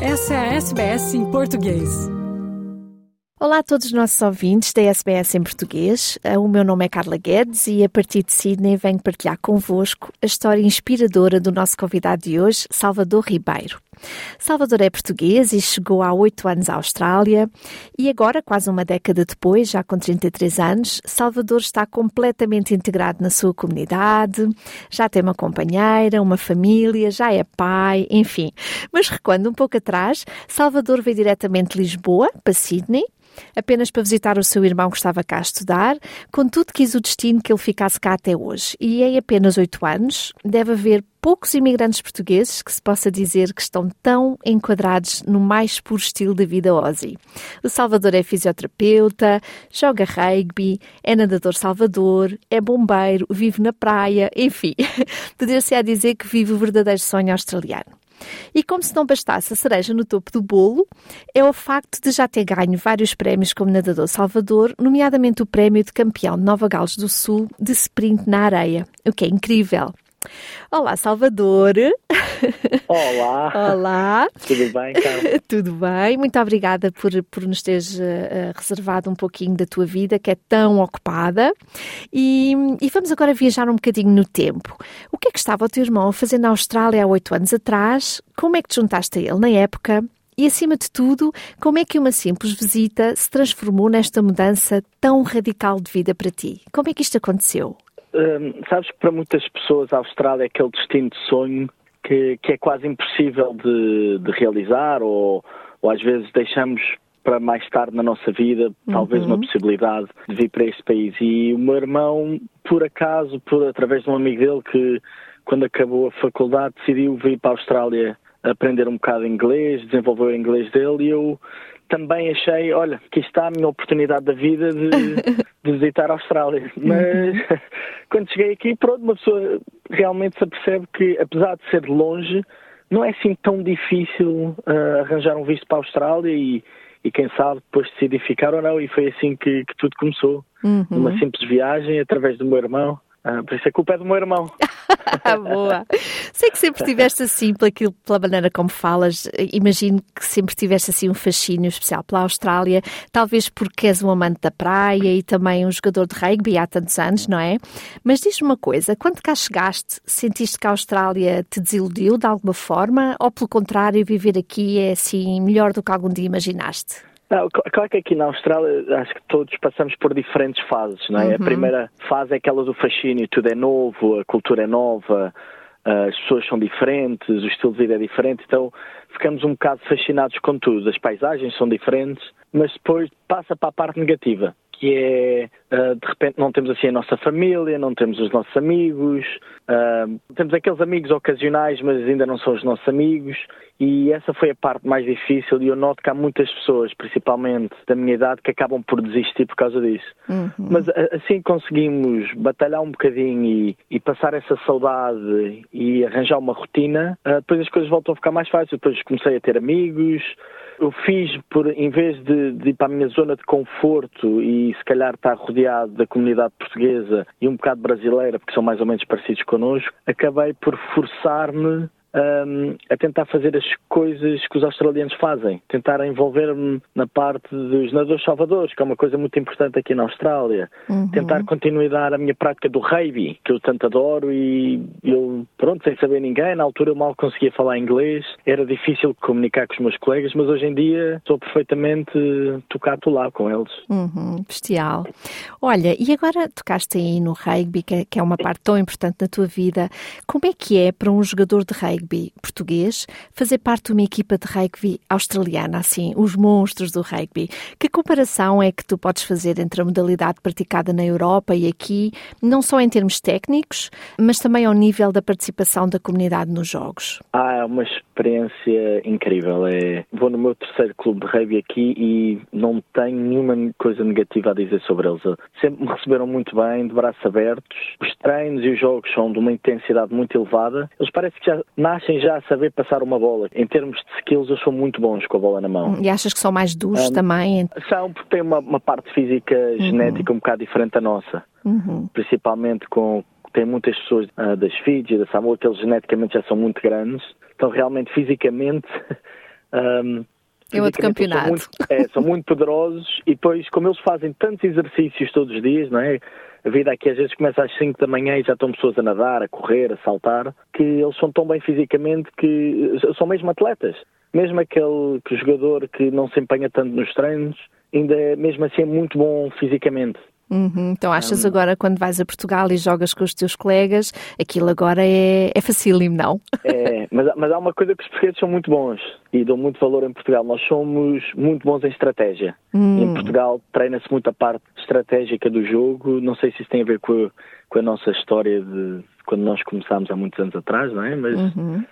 Essa 0.00 0.34
é 0.34 0.36
a 0.36 0.54
SBS 0.56 1.14
em 1.14 1.30
português. 1.30 1.88
Olá 3.40 3.60
a 3.60 3.62
todos 3.62 3.86
os 3.86 3.92
nossos 3.92 4.20
ouvintes 4.20 4.72
da 4.74 4.82
SBS 4.82 5.34
em 5.34 5.42
português. 5.42 6.18
Eh, 6.22 6.36
o 6.36 6.46
meu 6.46 6.62
nome 6.62 6.84
é 6.84 6.88
Carla 6.88 7.16
Guedes 7.16 7.66
e 7.66 7.82
a 7.82 7.88
partir 7.88 8.22
de 8.22 8.30
Sydney 8.30 8.76
venho 8.76 9.02
partilhar 9.02 9.38
convosco 9.40 10.12
a 10.20 10.26
história 10.26 10.60
inspiradora 10.60 11.40
do 11.40 11.50
nosso 11.50 11.78
convidado 11.78 12.22
de 12.22 12.38
hoje, 12.38 12.66
Salvador 12.70 13.24
Ribeiro. 13.24 13.80
Salvador 14.38 14.80
é 14.80 14.90
português 14.90 15.52
e 15.52 15.60
chegou 15.60 16.02
há 16.02 16.12
oito 16.12 16.48
anos 16.48 16.68
à 16.68 16.74
Austrália 16.74 17.48
e 17.98 18.08
agora, 18.08 18.42
quase 18.42 18.68
uma 18.70 18.84
década 18.84 19.24
depois, 19.24 19.70
já 19.70 19.82
com 19.82 19.98
33 19.98 20.58
anos, 20.58 21.00
Salvador 21.04 21.60
está 21.60 21.86
completamente 21.86 22.74
integrado 22.74 23.22
na 23.22 23.30
sua 23.30 23.54
comunidade, 23.54 24.48
já 24.90 25.08
tem 25.08 25.22
uma 25.22 25.34
companheira, 25.34 26.22
uma 26.22 26.36
família, 26.36 27.10
já 27.10 27.32
é 27.32 27.44
pai, 27.44 28.06
enfim. 28.10 28.50
Mas 28.92 29.08
recuando 29.08 29.50
um 29.50 29.52
pouco 29.52 29.76
atrás, 29.76 30.24
Salvador 30.48 31.02
veio 31.02 31.16
diretamente 31.16 31.74
de 31.74 31.82
Lisboa 31.82 32.30
para 32.42 32.54
Sydney 32.54 33.04
apenas 33.54 33.90
para 33.90 34.02
visitar 34.02 34.38
o 34.38 34.44
seu 34.44 34.64
irmão 34.64 34.90
que 34.90 34.96
estava 34.96 35.22
cá 35.22 35.38
a 35.38 35.42
estudar, 35.42 35.98
contudo 36.32 36.72
quis 36.72 36.94
o 36.94 37.00
destino 37.00 37.42
que 37.42 37.52
ele 37.52 37.58
ficasse 37.58 38.00
cá 38.00 38.14
até 38.14 38.36
hoje. 38.36 38.76
E 38.80 39.02
em 39.02 39.18
apenas 39.18 39.56
oito 39.56 39.84
anos 39.84 40.32
deve 40.44 40.72
haver 40.72 41.04
poucos 41.26 41.54
imigrantes 41.54 42.00
portugueses 42.00 42.62
que 42.62 42.72
se 42.72 42.80
possa 42.80 43.10
dizer 43.10 43.52
que 43.52 43.60
estão 43.60 43.90
tão 44.00 44.38
enquadrados 44.44 45.24
no 45.24 45.40
mais 45.40 45.80
puro 45.80 46.00
estilo 46.00 46.32
da 46.32 46.44
vida 46.44 46.70
Aussie. 46.70 47.18
O 47.64 47.68
Salvador 47.68 48.14
é 48.14 48.22
fisioterapeuta, 48.22 49.40
joga 49.68 50.04
rugby, 50.04 50.78
é 51.02 51.16
nadador 51.16 51.52
Salvador, 51.52 52.38
é 52.48 52.60
bombeiro, 52.60 53.26
vive 53.28 53.60
na 53.60 53.72
praia, 53.72 54.30
enfim, 54.36 54.76
poderia-se 55.36 55.74
a 55.74 55.82
dizer 55.82 56.14
que 56.14 56.28
vive 56.28 56.52
o 56.52 56.58
verdadeiro 56.58 57.00
sonho 57.00 57.32
australiano. 57.32 57.98
E 58.54 58.62
como 58.62 58.84
se 58.84 58.94
não 58.94 59.04
bastasse 59.04 59.52
a 59.52 59.56
cereja 59.56 59.92
no 59.92 60.04
topo 60.04 60.30
do 60.30 60.40
bolo, 60.40 60.86
é 61.34 61.42
o 61.42 61.52
facto 61.52 62.00
de 62.00 62.12
já 62.12 62.28
ter 62.28 62.44
ganho 62.44 62.78
vários 62.78 63.14
prémios 63.14 63.52
como 63.52 63.72
nadador 63.72 64.06
Salvador, 64.06 64.72
nomeadamente 64.78 65.42
o 65.42 65.46
prémio 65.46 65.82
de 65.82 65.92
campeão 65.92 66.38
de 66.38 66.44
Nova 66.44 66.68
Gales 66.68 66.96
do 66.96 67.08
Sul 67.08 67.48
de 67.58 67.72
sprint 67.72 68.30
na 68.30 68.42
areia, 68.42 68.86
o 69.04 69.12
que 69.12 69.24
é 69.24 69.28
incrível. 69.28 69.92
Olá, 70.70 70.96
Salvador. 70.96 71.74
Olá. 72.88 73.72
Olá. 73.72 74.28
Tudo 74.46 74.72
bem, 74.72 74.92
Carla? 74.94 75.40
Tudo 75.48 75.72
bem. 75.72 76.16
Muito 76.16 76.38
obrigada 76.38 76.92
por, 76.92 77.10
por 77.24 77.46
nos 77.46 77.62
teres 77.62 77.98
uh, 77.98 78.52
reservado 78.54 79.10
um 79.10 79.14
pouquinho 79.14 79.56
da 79.56 79.66
tua 79.66 79.86
vida, 79.86 80.18
que 80.18 80.30
é 80.30 80.36
tão 80.48 80.80
ocupada. 80.80 81.52
E, 82.12 82.54
e, 82.80 82.88
vamos 82.90 83.10
agora 83.10 83.32
viajar 83.32 83.68
um 83.68 83.74
bocadinho 83.76 84.10
no 84.10 84.24
tempo. 84.24 84.76
O 85.10 85.18
que 85.18 85.28
é 85.28 85.30
que 85.30 85.38
estava 85.38 85.64
o 85.64 85.68
teu 85.68 85.82
irmão 85.82 86.08
a 86.08 86.12
fazer 86.12 86.38
na 86.38 86.48
Austrália 86.48 87.04
há 87.04 87.06
oito 87.06 87.34
anos 87.34 87.52
atrás? 87.52 88.20
Como 88.36 88.56
é 88.56 88.62
que 88.62 88.68
te 88.68 88.76
juntaste 88.76 89.18
a 89.18 89.22
ele 89.22 89.38
na 89.38 89.48
época? 89.48 90.04
E, 90.38 90.46
acima 90.46 90.76
de 90.76 90.90
tudo, 90.90 91.32
como 91.58 91.78
é 91.78 91.84
que 91.84 91.98
uma 91.98 92.12
simples 92.12 92.52
visita 92.52 93.16
se 93.16 93.30
transformou 93.30 93.88
nesta 93.88 94.20
mudança 94.20 94.82
tão 95.00 95.22
radical 95.22 95.80
de 95.80 95.90
vida 95.90 96.14
para 96.14 96.30
ti? 96.30 96.60
Como 96.70 96.90
é 96.90 96.94
que 96.94 97.00
isto 97.00 97.16
aconteceu? 97.16 97.76
Hum, 98.16 98.54
sabes 98.70 98.90
que 98.90 98.98
para 98.98 99.10
muitas 99.12 99.46
pessoas 99.48 99.92
a 99.92 99.98
Austrália 99.98 100.44
é 100.44 100.46
aquele 100.46 100.70
destino 100.70 101.10
de 101.10 101.18
sonho 101.28 101.68
que, 102.02 102.38
que 102.42 102.52
é 102.52 102.56
quase 102.56 102.86
impossível 102.86 103.54
de, 103.54 104.18
de 104.20 104.30
realizar 104.32 105.02
ou, 105.02 105.44
ou, 105.82 105.90
às 105.90 106.00
vezes 106.00 106.30
deixamos 106.32 106.80
para 107.22 107.38
mais 107.38 107.68
tarde 107.68 107.94
na 107.94 108.02
nossa 108.02 108.32
vida 108.32 108.70
talvez 108.90 109.22
uhum. 109.22 109.34
uma 109.34 109.40
possibilidade 109.40 110.06
de 110.28 110.34
vir 110.34 110.48
para 110.48 110.64
este 110.64 110.82
país. 110.84 111.14
E 111.20 111.52
o 111.52 111.58
meu 111.58 111.74
irmão, 111.74 112.40
por 112.64 112.82
acaso, 112.84 113.38
por 113.40 113.66
através 113.68 114.04
de 114.04 114.10
um 114.10 114.16
amigo 114.16 114.38
dele 114.38 114.62
que 114.70 115.02
quando 115.44 115.64
acabou 115.64 116.08
a 116.08 116.12
faculdade 116.12 116.74
decidiu 116.78 117.16
vir 117.16 117.38
para 117.38 117.50
a 117.50 117.54
Austrália 117.54 118.16
aprender 118.42 118.88
um 118.88 118.94
bocado 118.94 119.26
inglês, 119.26 119.84
desenvolver 119.86 120.24
o 120.24 120.34
inglês 120.34 120.70
dele 120.70 121.04
e 121.04 121.08
eu 121.10 121.38
também 121.88 122.30
achei, 122.30 122.72
olha, 122.72 123.00
aqui 123.06 123.20
está 123.20 123.48
a 123.48 123.50
minha 123.50 123.68
oportunidade 123.68 124.24
da 124.24 124.32
vida 124.32 124.70
de, 124.70 124.88
de 125.64 125.72
visitar 125.72 126.10
a 126.10 126.14
Austrália. 126.14 126.70
Mas 126.76 127.60
quando 128.10 128.30
cheguei 128.30 128.52
aqui, 128.52 128.76
pronto, 128.76 129.02
uma 129.02 129.16
pessoa 129.16 129.60
realmente 129.90 130.36
se 130.38 130.44
apercebe 130.44 130.86
que, 130.92 131.18
apesar 131.18 131.56
de 131.56 131.70
ser 131.70 131.86
longe, 131.86 132.42
não 132.90 133.04
é 133.04 133.10
assim 133.10 133.36
tão 133.42 133.62
difícil 133.62 134.54
uh, 134.66 135.00
arranjar 135.00 135.36
um 135.36 135.44
visto 135.44 135.66
para 135.66 135.78
a 135.78 135.80
Austrália 135.80 136.32
e, 136.32 136.62
e 137.02 137.10
quem 137.10 137.28
sabe 137.36 137.60
depois 137.60 137.90
decidir 137.92 138.20
ficar 138.20 138.54
ou 138.54 138.62
não. 138.62 138.80
E 138.80 138.88
foi 138.88 139.08
assim 139.08 139.36
que, 139.36 139.64
que 139.64 139.76
tudo 139.76 139.96
começou. 139.98 140.44
Uhum. 140.62 140.86
Uma 140.90 141.18
simples 141.18 141.48
viagem 141.48 142.00
através 142.00 142.38
do 142.38 142.44
meu 142.44 142.58
irmão. 142.58 142.98
Ah, 143.24 143.42
por 143.42 143.56
isso 143.56 143.68
a 143.68 143.72
culpa 143.72 143.94
é 143.94 143.98
do 143.98 144.04
meu 144.04 144.14
irmão. 144.14 144.46
Boa. 145.42 145.84
Sei 146.36 146.50
que 146.50 146.58
sempre 146.58 146.84
tiveste 146.84 147.22
assim, 147.22 147.54
pelaquilo, 147.54 147.94
pela 148.04 148.18
maneira 148.18 148.50
como 148.50 148.68
falas, 148.68 149.26
imagino 149.54 150.02
que 150.14 150.22
sempre 150.22 150.54
tiveste 150.54 150.90
assim 150.90 151.08
um 151.08 151.14
fascínio 151.14 151.70
especial 151.70 152.04
pela 152.04 152.20
Austrália, 152.20 152.82
talvez 153.10 153.48
porque 153.48 153.86
és 153.86 154.02
um 154.02 154.10
amante 154.10 154.42
da 154.42 154.50
praia 154.50 155.14
e 155.14 155.22
também 155.22 155.64
um 155.64 155.72
jogador 155.72 156.06
de 156.06 156.14
rugby 156.14 156.58
há 156.58 156.66
tantos 156.66 156.98
anos, 156.98 157.26
não 157.26 157.40
é? 157.40 157.56
Mas 158.04 158.20
diz-me 158.20 158.48
uma 158.48 158.56
coisa, 158.58 158.94
quando 158.94 159.22
cá 159.22 159.34
chegaste, 159.34 159.98
sentiste 160.04 160.58
que 160.58 160.66
a 160.66 160.72
Austrália 160.72 161.42
te 161.48 161.58
desiludiu 161.58 162.18
de 162.18 162.26
alguma 162.26 162.52
forma 162.52 163.16
ou 163.18 163.30
pelo 163.30 163.48
contrário, 163.48 164.04
viver 164.04 164.36
aqui 164.36 164.78
é 164.78 164.92
assim 164.92 165.40
melhor 165.40 165.72
do 165.72 165.82
que 165.82 165.90
algum 165.90 166.10
dia 166.10 166.26
imaginaste? 166.26 166.96
Não, 167.30 167.48
claro 167.72 167.88
que 167.88 167.96
aqui 167.96 168.14
na 168.14 168.26
Austrália 168.26 168.84
acho 168.98 169.14
que 169.14 169.22
todos 169.26 169.56
passamos 169.62 169.96
por 169.96 170.12
diferentes 170.12 170.62
fases, 170.68 171.00
não 171.08 171.18
é? 171.18 171.28
Uhum. 171.28 171.34
A 171.36 171.38
primeira 171.38 171.90
fase 172.06 172.34
é 172.34 172.36
aquela 172.36 172.62
do 172.62 172.74
fascínio, 172.74 173.26
tudo 173.30 173.48
é 173.50 173.54
novo, 173.54 174.20
a 174.20 174.24
cultura 174.26 174.64
é 174.64 174.66
nova, 174.66 175.32
as 175.86 176.18
pessoas 176.20 176.46
são 176.48 176.58
diferentes, 176.58 177.28
o 177.28 177.46
estilo 177.46 177.72
de 177.72 177.78
vida 177.78 177.94
é 177.94 177.98
diferente, 177.98 178.42
então 178.44 178.72
ficamos 179.12 179.44
um 179.44 179.50
bocado 179.50 179.80
fascinados 179.88 180.36
com 180.40 180.58
tudo. 180.58 180.88
As 180.90 180.98
paisagens 180.98 181.56
são 181.56 181.68
diferentes, 181.68 182.24
mas 182.52 182.72
depois 182.72 183.08
passa 183.28 183.54
para 183.54 183.68
a 183.68 183.72
parte 183.72 184.00
negativa 184.00 184.54
que 184.78 184.94
é 184.94 185.48
uh, 185.72 185.94
de 185.94 186.06
repente 186.06 186.38
não 186.38 186.52
temos 186.52 186.70
assim 186.70 186.88
a 186.88 186.92
nossa 186.92 187.16
família, 187.16 187.78
não 187.78 187.94
temos 187.94 188.18
os 188.18 188.30
nossos 188.30 188.56
amigos, 188.56 189.24
uh, 189.68 190.34
temos 190.34 190.52
aqueles 190.54 190.80
amigos 190.80 191.10
ocasionais, 191.10 191.80
mas 191.82 192.02
ainda 192.06 192.26
não 192.26 192.38
são 192.38 192.54
os 192.54 192.64
nossos 192.64 192.86
amigos, 192.88 193.36
e 193.78 194.10
essa 194.10 194.32
foi 194.32 194.50
a 194.50 194.54
parte 194.54 194.86
mais 194.86 195.04
difícil. 195.04 195.60
E 195.60 195.68
eu 195.68 195.76
noto 195.76 196.02
que 196.02 196.08
há 196.08 196.14
muitas 196.14 196.50
pessoas, 196.50 196.94
principalmente 196.94 197.74
da 197.86 197.94
minha 197.94 198.14
idade, 198.14 198.40
que 198.42 198.50
acabam 198.50 198.82
por 198.82 199.02
desistir 199.02 199.46
por 199.46 199.56
causa 199.56 199.80
disso. 199.80 200.06
Uhum. 200.28 200.50
Mas 200.58 200.88
assim 201.12 201.42
conseguimos 201.42 202.32
batalhar 202.34 202.80
um 202.80 202.90
bocadinho 202.90 203.44
e, 203.44 203.76
e, 203.90 204.00
passar 204.00 204.32
essa 204.34 204.56
saudade 204.64 205.62
e 205.72 206.04
arranjar 206.04 206.38
uma 206.38 206.54
rotina, 206.54 207.18
uh, 207.26 207.34
depois 207.34 207.60
as 207.60 207.68
coisas 207.68 207.90
voltam 207.90 208.12
a 208.12 208.16
ficar 208.16 208.32
mais 208.32 208.48
fáceis. 208.48 208.70
Depois 208.70 209.02
comecei 209.02 209.36
a 209.36 209.40
ter 209.40 209.58
amigos 209.58 210.22
eu 210.78 210.92
fiz 211.04 211.30
por, 211.50 211.66
em 211.68 211.90
vez 211.90 212.22
de, 212.24 212.52
de, 212.52 212.70
ir 212.70 212.74
para 212.74 212.86
a 212.86 212.90
minha 212.90 213.08
zona 213.08 213.36
de 213.36 213.42
conforto 213.44 214.42
e 214.42 214.74
se 214.76 214.84
calhar 214.84 215.14
estar 215.14 215.34
rodeado 215.34 215.55
da 215.88 216.06
comunidade 216.06 216.52
portuguesa 216.58 217.26
e 217.40 217.48
um 217.48 217.56
bocado 217.56 217.80
brasileira, 217.80 218.38
porque 218.38 218.54
são 218.54 218.62
mais 218.62 218.80
ou 218.80 218.86
menos 218.86 219.04
parecidos 219.04 219.42
connosco, 219.44 219.92
acabei 220.06 220.52
por 220.54 220.76
forçar-me 220.94 221.88
um, 222.16 222.76
a 222.90 222.96
tentar 222.96 223.26
fazer 223.26 223.54
as 223.56 223.64
coisas 223.88 224.40
que 224.48 224.58
os 224.58 224.64
australianos 224.64 225.12
fazem, 225.14 225.60
tentar 225.68 226.04
envolver-me 226.06 226.80
na 226.94 227.06
parte 227.06 227.48
dos 227.50 227.92
nadadores 227.92 228.24
salvadores, 228.24 228.74
que 228.74 228.82
é 228.82 228.84
uma 228.84 228.96
coisa 228.96 229.18
muito 229.18 229.38
importante 229.38 229.78
aqui 229.78 229.94
na 229.94 230.04
Austrália, 230.04 230.70
uhum. 230.88 231.10
tentar 231.10 231.44
continuar 231.44 232.14
a 232.14 232.18
minha 232.18 232.34
prática 232.34 232.68
do 232.68 232.78
rugby, 232.78 233.38
que 233.44 233.52
eu 233.52 233.60
tanto 233.60 233.86
adoro 233.86 234.32
e 234.32 234.82
eu, 235.04 235.46
pronto, 235.58 235.84
sem 235.84 235.96
saber 235.96 236.20
ninguém, 236.20 236.56
na 236.56 236.64
altura 236.64 236.90
eu 236.90 236.94
mal 236.94 237.14
conseguia 237.14 237.52
falar 237.52 237.78
inglês, 237.78 238.24
era 238.46 238.64
difícil 238.64 239.14
comunicar 239.20 239.66
com 239.66 239.74
os 239.74 239.80
meus 239.80 239.96
colegas, 239.98 240.32
mas 240.34 240.48
hoje 240.48 240.66
em 240.66 240.74
dia 240.74 241.16
estou 241.16 241.38
perfeitamente 241.38 242.12
tocado 242.68 243.10
lá 243.10 243.30
com 243.30 243.50
eles. 243.50 243.72
Uhum, 243.90 244.42
bestial. 244.46 245.06
Olha, 245.60 245.94
e 245.98 246.12
agora 246.12 246.48
tocaste 246.48 246.96
aí 246.96 247.20
no 247.20 247.32
rugby, 247.32 247.82
que 247.82 247.94
é, 247.94 248.06
é 248.16 248.22
uma 248.22 248.36
parte 248.36 248.62
tão 248.62 248.78
importante 248.78 249.18
da 249.18 249.28
tua 249.28 249.46
vida, 249.46 249.88
como 250.26 250.46
é 250.46 250.52
que 250.56 250.78
é 250.78 250.92
para 250.92 251.10
um 251.10 251.22
jogador 251.22 251.64
de 251.64 251.74
rugby 251.74 252.05
rugby 252.06 252.32
português 252.40 253.06
fazer 253.32 253.58
parte 253.58 253.86
de 253.86 253.92
uma 253.92 254.02
equipa 254.02 254.38
de 254.38 254.46
rugby 254.46 255.00
australiana, 255.10 255.78
assim, 255.78 256.12
os 256.16 256.36
monstros 256.36 256.92
do 256.92 257.02
rugby. 257.02 257.48
Que 257.78 257.88
comparação 257.88 258.62
é 258.62 258.70
que 258.70 258.84
tu 258.84 258.96
podes 258.96 259.24
fazer 259.24 259.58
entre 259.58 259.82
a 259.82 259.84
modalidade 259.84 260.40
praticada 260.42 260.92
na 260.92 261.04
Europa 261.04 261.54
e 261.54 261.66
aqui, 261.68 262.12
não 262.42 262.62
só 262.62 262.80
em 262.80 262.88
termos 262.88 263.20
técnicos, 263.20 263.90
mas 264.18 264.38
também 264.38 264.64
ao 264.64 264.72
nível 264.72 265.12
da 265.12 265.20
participação 265.20 265.88
da 265.88 265.98
comunidade 265.98 266.50
nos 266.50 266.68
jogos? 266.68 267.20
Ah, 267.32 267.56
é 267.56 267.64
uma 267.64 267.82
experiência 267.82 269.02
incrível. 269.04 269.66
É, 269.66 270.04
vou 270.12 270.30
no 270.30 270.38
meu 270.38 270.54
terceiro 270.54 270.94
clube 270.96 271.20
de 271.20 271.26
rugby 271.26 271.58
aqui 271.58 271.94
e 271.96 272.40
não 272.52 272.82
tenho 272.94 273.18
nenhuma 273.18 273.56
coisa 273.78 274.04
negativa 274.04 274.50
a 274.50 274.54
dizer 274.54 274.80
sobre 274.82 275.08
eles. 275.08 275.22
Sempre 275.60 275.84
me 275.84 275.92
receberam 275.92 276.26
muito 276.26 276.54
bem, 276.54 276.86
de 276.86 276.94
braços 276.94 277.24
abertos. 277.24 277.76
Os 278.00 278.14
treinos 278.16 278.64
e 278.64 278.70
os 278.70 278.80
jogos 278.80 279.12
são 279.12 279.32
de 279.32 279.38
uma 279.38 279.52
intensidade 279.52 280.14
muito 280.14 280.36
elevada. 280.36 280.88
Eles 280.98 281.10
parecem 281.10 281.38
que 281.40 281.46
já 281.46 281.62
nascem 281.86 282.20
já 282.20 282.38
a 282.38 282.42
saber 282.42 282.72
passar 282.72 283.02
uma 283.02 283.18
bola. 283.18 283.48
Em 283.54 283.66
termos 283.66 283.96
de 283.96 284.18
skills, 284.18 284.48
eles 284.48 284.62
são 284.62 284.72
muito 284.72 285.00
bons 285.00 285.24
com 285.26 285.36
a 285.36 285.40
bola 285.40 285.60
na 285.60 285.68
mão. 285.68 285.96
E 286.02 286.08
achas 286.08 286.32
que 286.32 286.40
são 286.40 286.50
mais 286.50 286.74
duros 286.74 287.10
um, 287.10 287.12
também? 287.12 287.68
São, 287.88 288.12
porque 288.12 288.28
têm 288.30 288.42
uma, 288.42 288.58
uma 288.58 288.80
parte 288.80 289.12
física 289.14 289.54
uhum. 289.54 289.78
genética 289.78 290.32
um 290.32 290.36
bocado 290.36 290.64
diferente 290.64 290.92
da 290.92 291.00
nossa. 291.00 291.44
Uhum. 291.64 292.08
Principalmente 292.12 292.88
com. 292.88 293.22
Tem 293.52 293.64
muitas 293.64 293.96
pessoas 294.00 294.28
uh, 294.36 294.56
das 294.56 294.74
Fiji, 294.80 295.16
da 295.16 295.26
Samoa, 295.28 295.56
que 295.56 295.66
eles 295.66 295.78
geneticamente 295.78 296.34
já 296.34 296.42
são 296.42 296.56
muito 296.56 296.82
grandes. 296.82 297.24
Então, 297.54 297.70
realmente, 297.70 298.12
fisicamente. 298.12 298.88
Um, 299.72 300.24
é 300.70 300.82
outro 300.82 301.00
campeonato. 301.00 301.46
São 301.46 301.50
muito, 301.50 301.68
é, 301.88 302.08
são 302.08 302.22
muito 302.22 302.44
poderosos 302.44 303.20
e 303.26 303.30
depois, 303.30 303.66
como 303.70 303.88
eles 303.88 303.98
fazem 304.00 304.34
tantos 304.34 304.64
exercícios 304.64 305.32
todos 305.32 305.54
os 305.54 305.62
dias, 305.62 305.90
não 305.90 306.00
é? 306.00 306.18
A 306.66 306.68
vida 306.68 306.90
aqui 306.90 307.08
às 307.08 307.16
vezes 307.16 307.32
começa 307.36 307.62
às 307.62 307.72
5 307.78 308.00
da 308.00 308.08
manhã 308.08 308.36
e 308.36 308.42
já 308.42 308.54
estão 308.54 308.72
pessoas 308.72 308.98
a 308.98 309.02
nadar, 309.02 309.40
a 309.40 309.46
correr, 309.46 309.92
a 309.92 309.96
saltar, 309.98 310.52
que 310.74 310.82
eles 310.82 311.16
são 311.16 311.30
tão 311.30 311.46
bem 311.46 311.60
fisicamente 311.60 312.28
que 312.36 312.98
são 313.16 313.24
mesmo 313.24 313.48
atletas. 313.48 313.94
Mesmo 314.34 314.58
aquele 314.58 315.20
que, 315.24 315.36
jogador 315.36 315.88
que 315.88 316.10
não 316.10 316.28
se 316.28 316.40
empenha 316.40 316.68
tanto 316.68 316.90
nos 316.90 317.14
treinos, 317.14 317.56
ainda 317.94 318.16
é, 318.16 318.34
mesmo 318.34 318.64
assim 318.64 318.82
é 318.82 318.84
muito 318.84 319.16
bom 319.16 319.48
fisicamente. 319.60 320.18
Uhum. 320.50 320.92
Então 320.92 321.12
achas 321.12 321.44
um, 321.44 321.48
agora 321.48 321.76
quando 321.76 321.98
vais 321.98 322.20
a 322.20 322.24
Portugal 322.24 322.70
e 322.70 322.76
jogas 322.76 323.12
com 323.12 323.24
os 323.24 323.34
teus 323.34 323.56
colegas, 323.56 324.12
aquilo 324.40 324.68
agora 324.68 325.02
é, 325.04 325.50
é 325.54 325.60
facílimo, 325.60 326.16
não? 326.16 326.40
É, 326.64 327.08
mas, 327.10 327.26
mas 327.36 327.50
há 327.50 327.58
uma 327.58 327.72
coisa 327.72 327.94
que 327.96 328.02
os 328.02 328.08
portugueses 328.08 328.38
são 328.38 328.48
muito 328.48 328.70
bons 328.70 329.00
e 329.32 329.44
dão 329.44 329.56
muito 329.56 329.80
valor 329.80 330.04
em 330.04 330.12
Portugal. 330.12 330.44
Nós 330.44 330.60
somos 330.68 331.22
muito 331.34 331.64
bons 331.64 331.82
em 331.84 331.88
estratégia. 331.88 332.54
Hum. 332.72 333.02
Em 333.02 333.14
Portugal 333.14 333.60
treina-se 333.72 334.10
muito 334.10 334.28
a 334.30 334.32
parte 334.32 334.62
estratégica 334.78 335.50
do 335.50 335.64
jogo. 335.64 336.20
Não 336.20 336.36
sei 336.36 336.52
se 336.52 336.62
isso 336.62 336.70
tem 336.70 336.82
a 336.82 336.86
ver 336.86 337.00
com 337.00 337.26
a, 337.26 337.30
com 337.68 337.78
a 337.80 337.82
nossa 337.82 338.10
história 338.10 338.60
de 338.60 339.04
quando 339.26 339.42
nós 339.42 339.60
começámos 339.64 340.10
há 340.10 340.16
muitos 340.16 340.38
anos 340.38 340.54
atrás, 340.54 340.92
não 340.92 341.02
é? 341.02 341.16
Mas 341.16 341.38
uhum. 341.56 341.84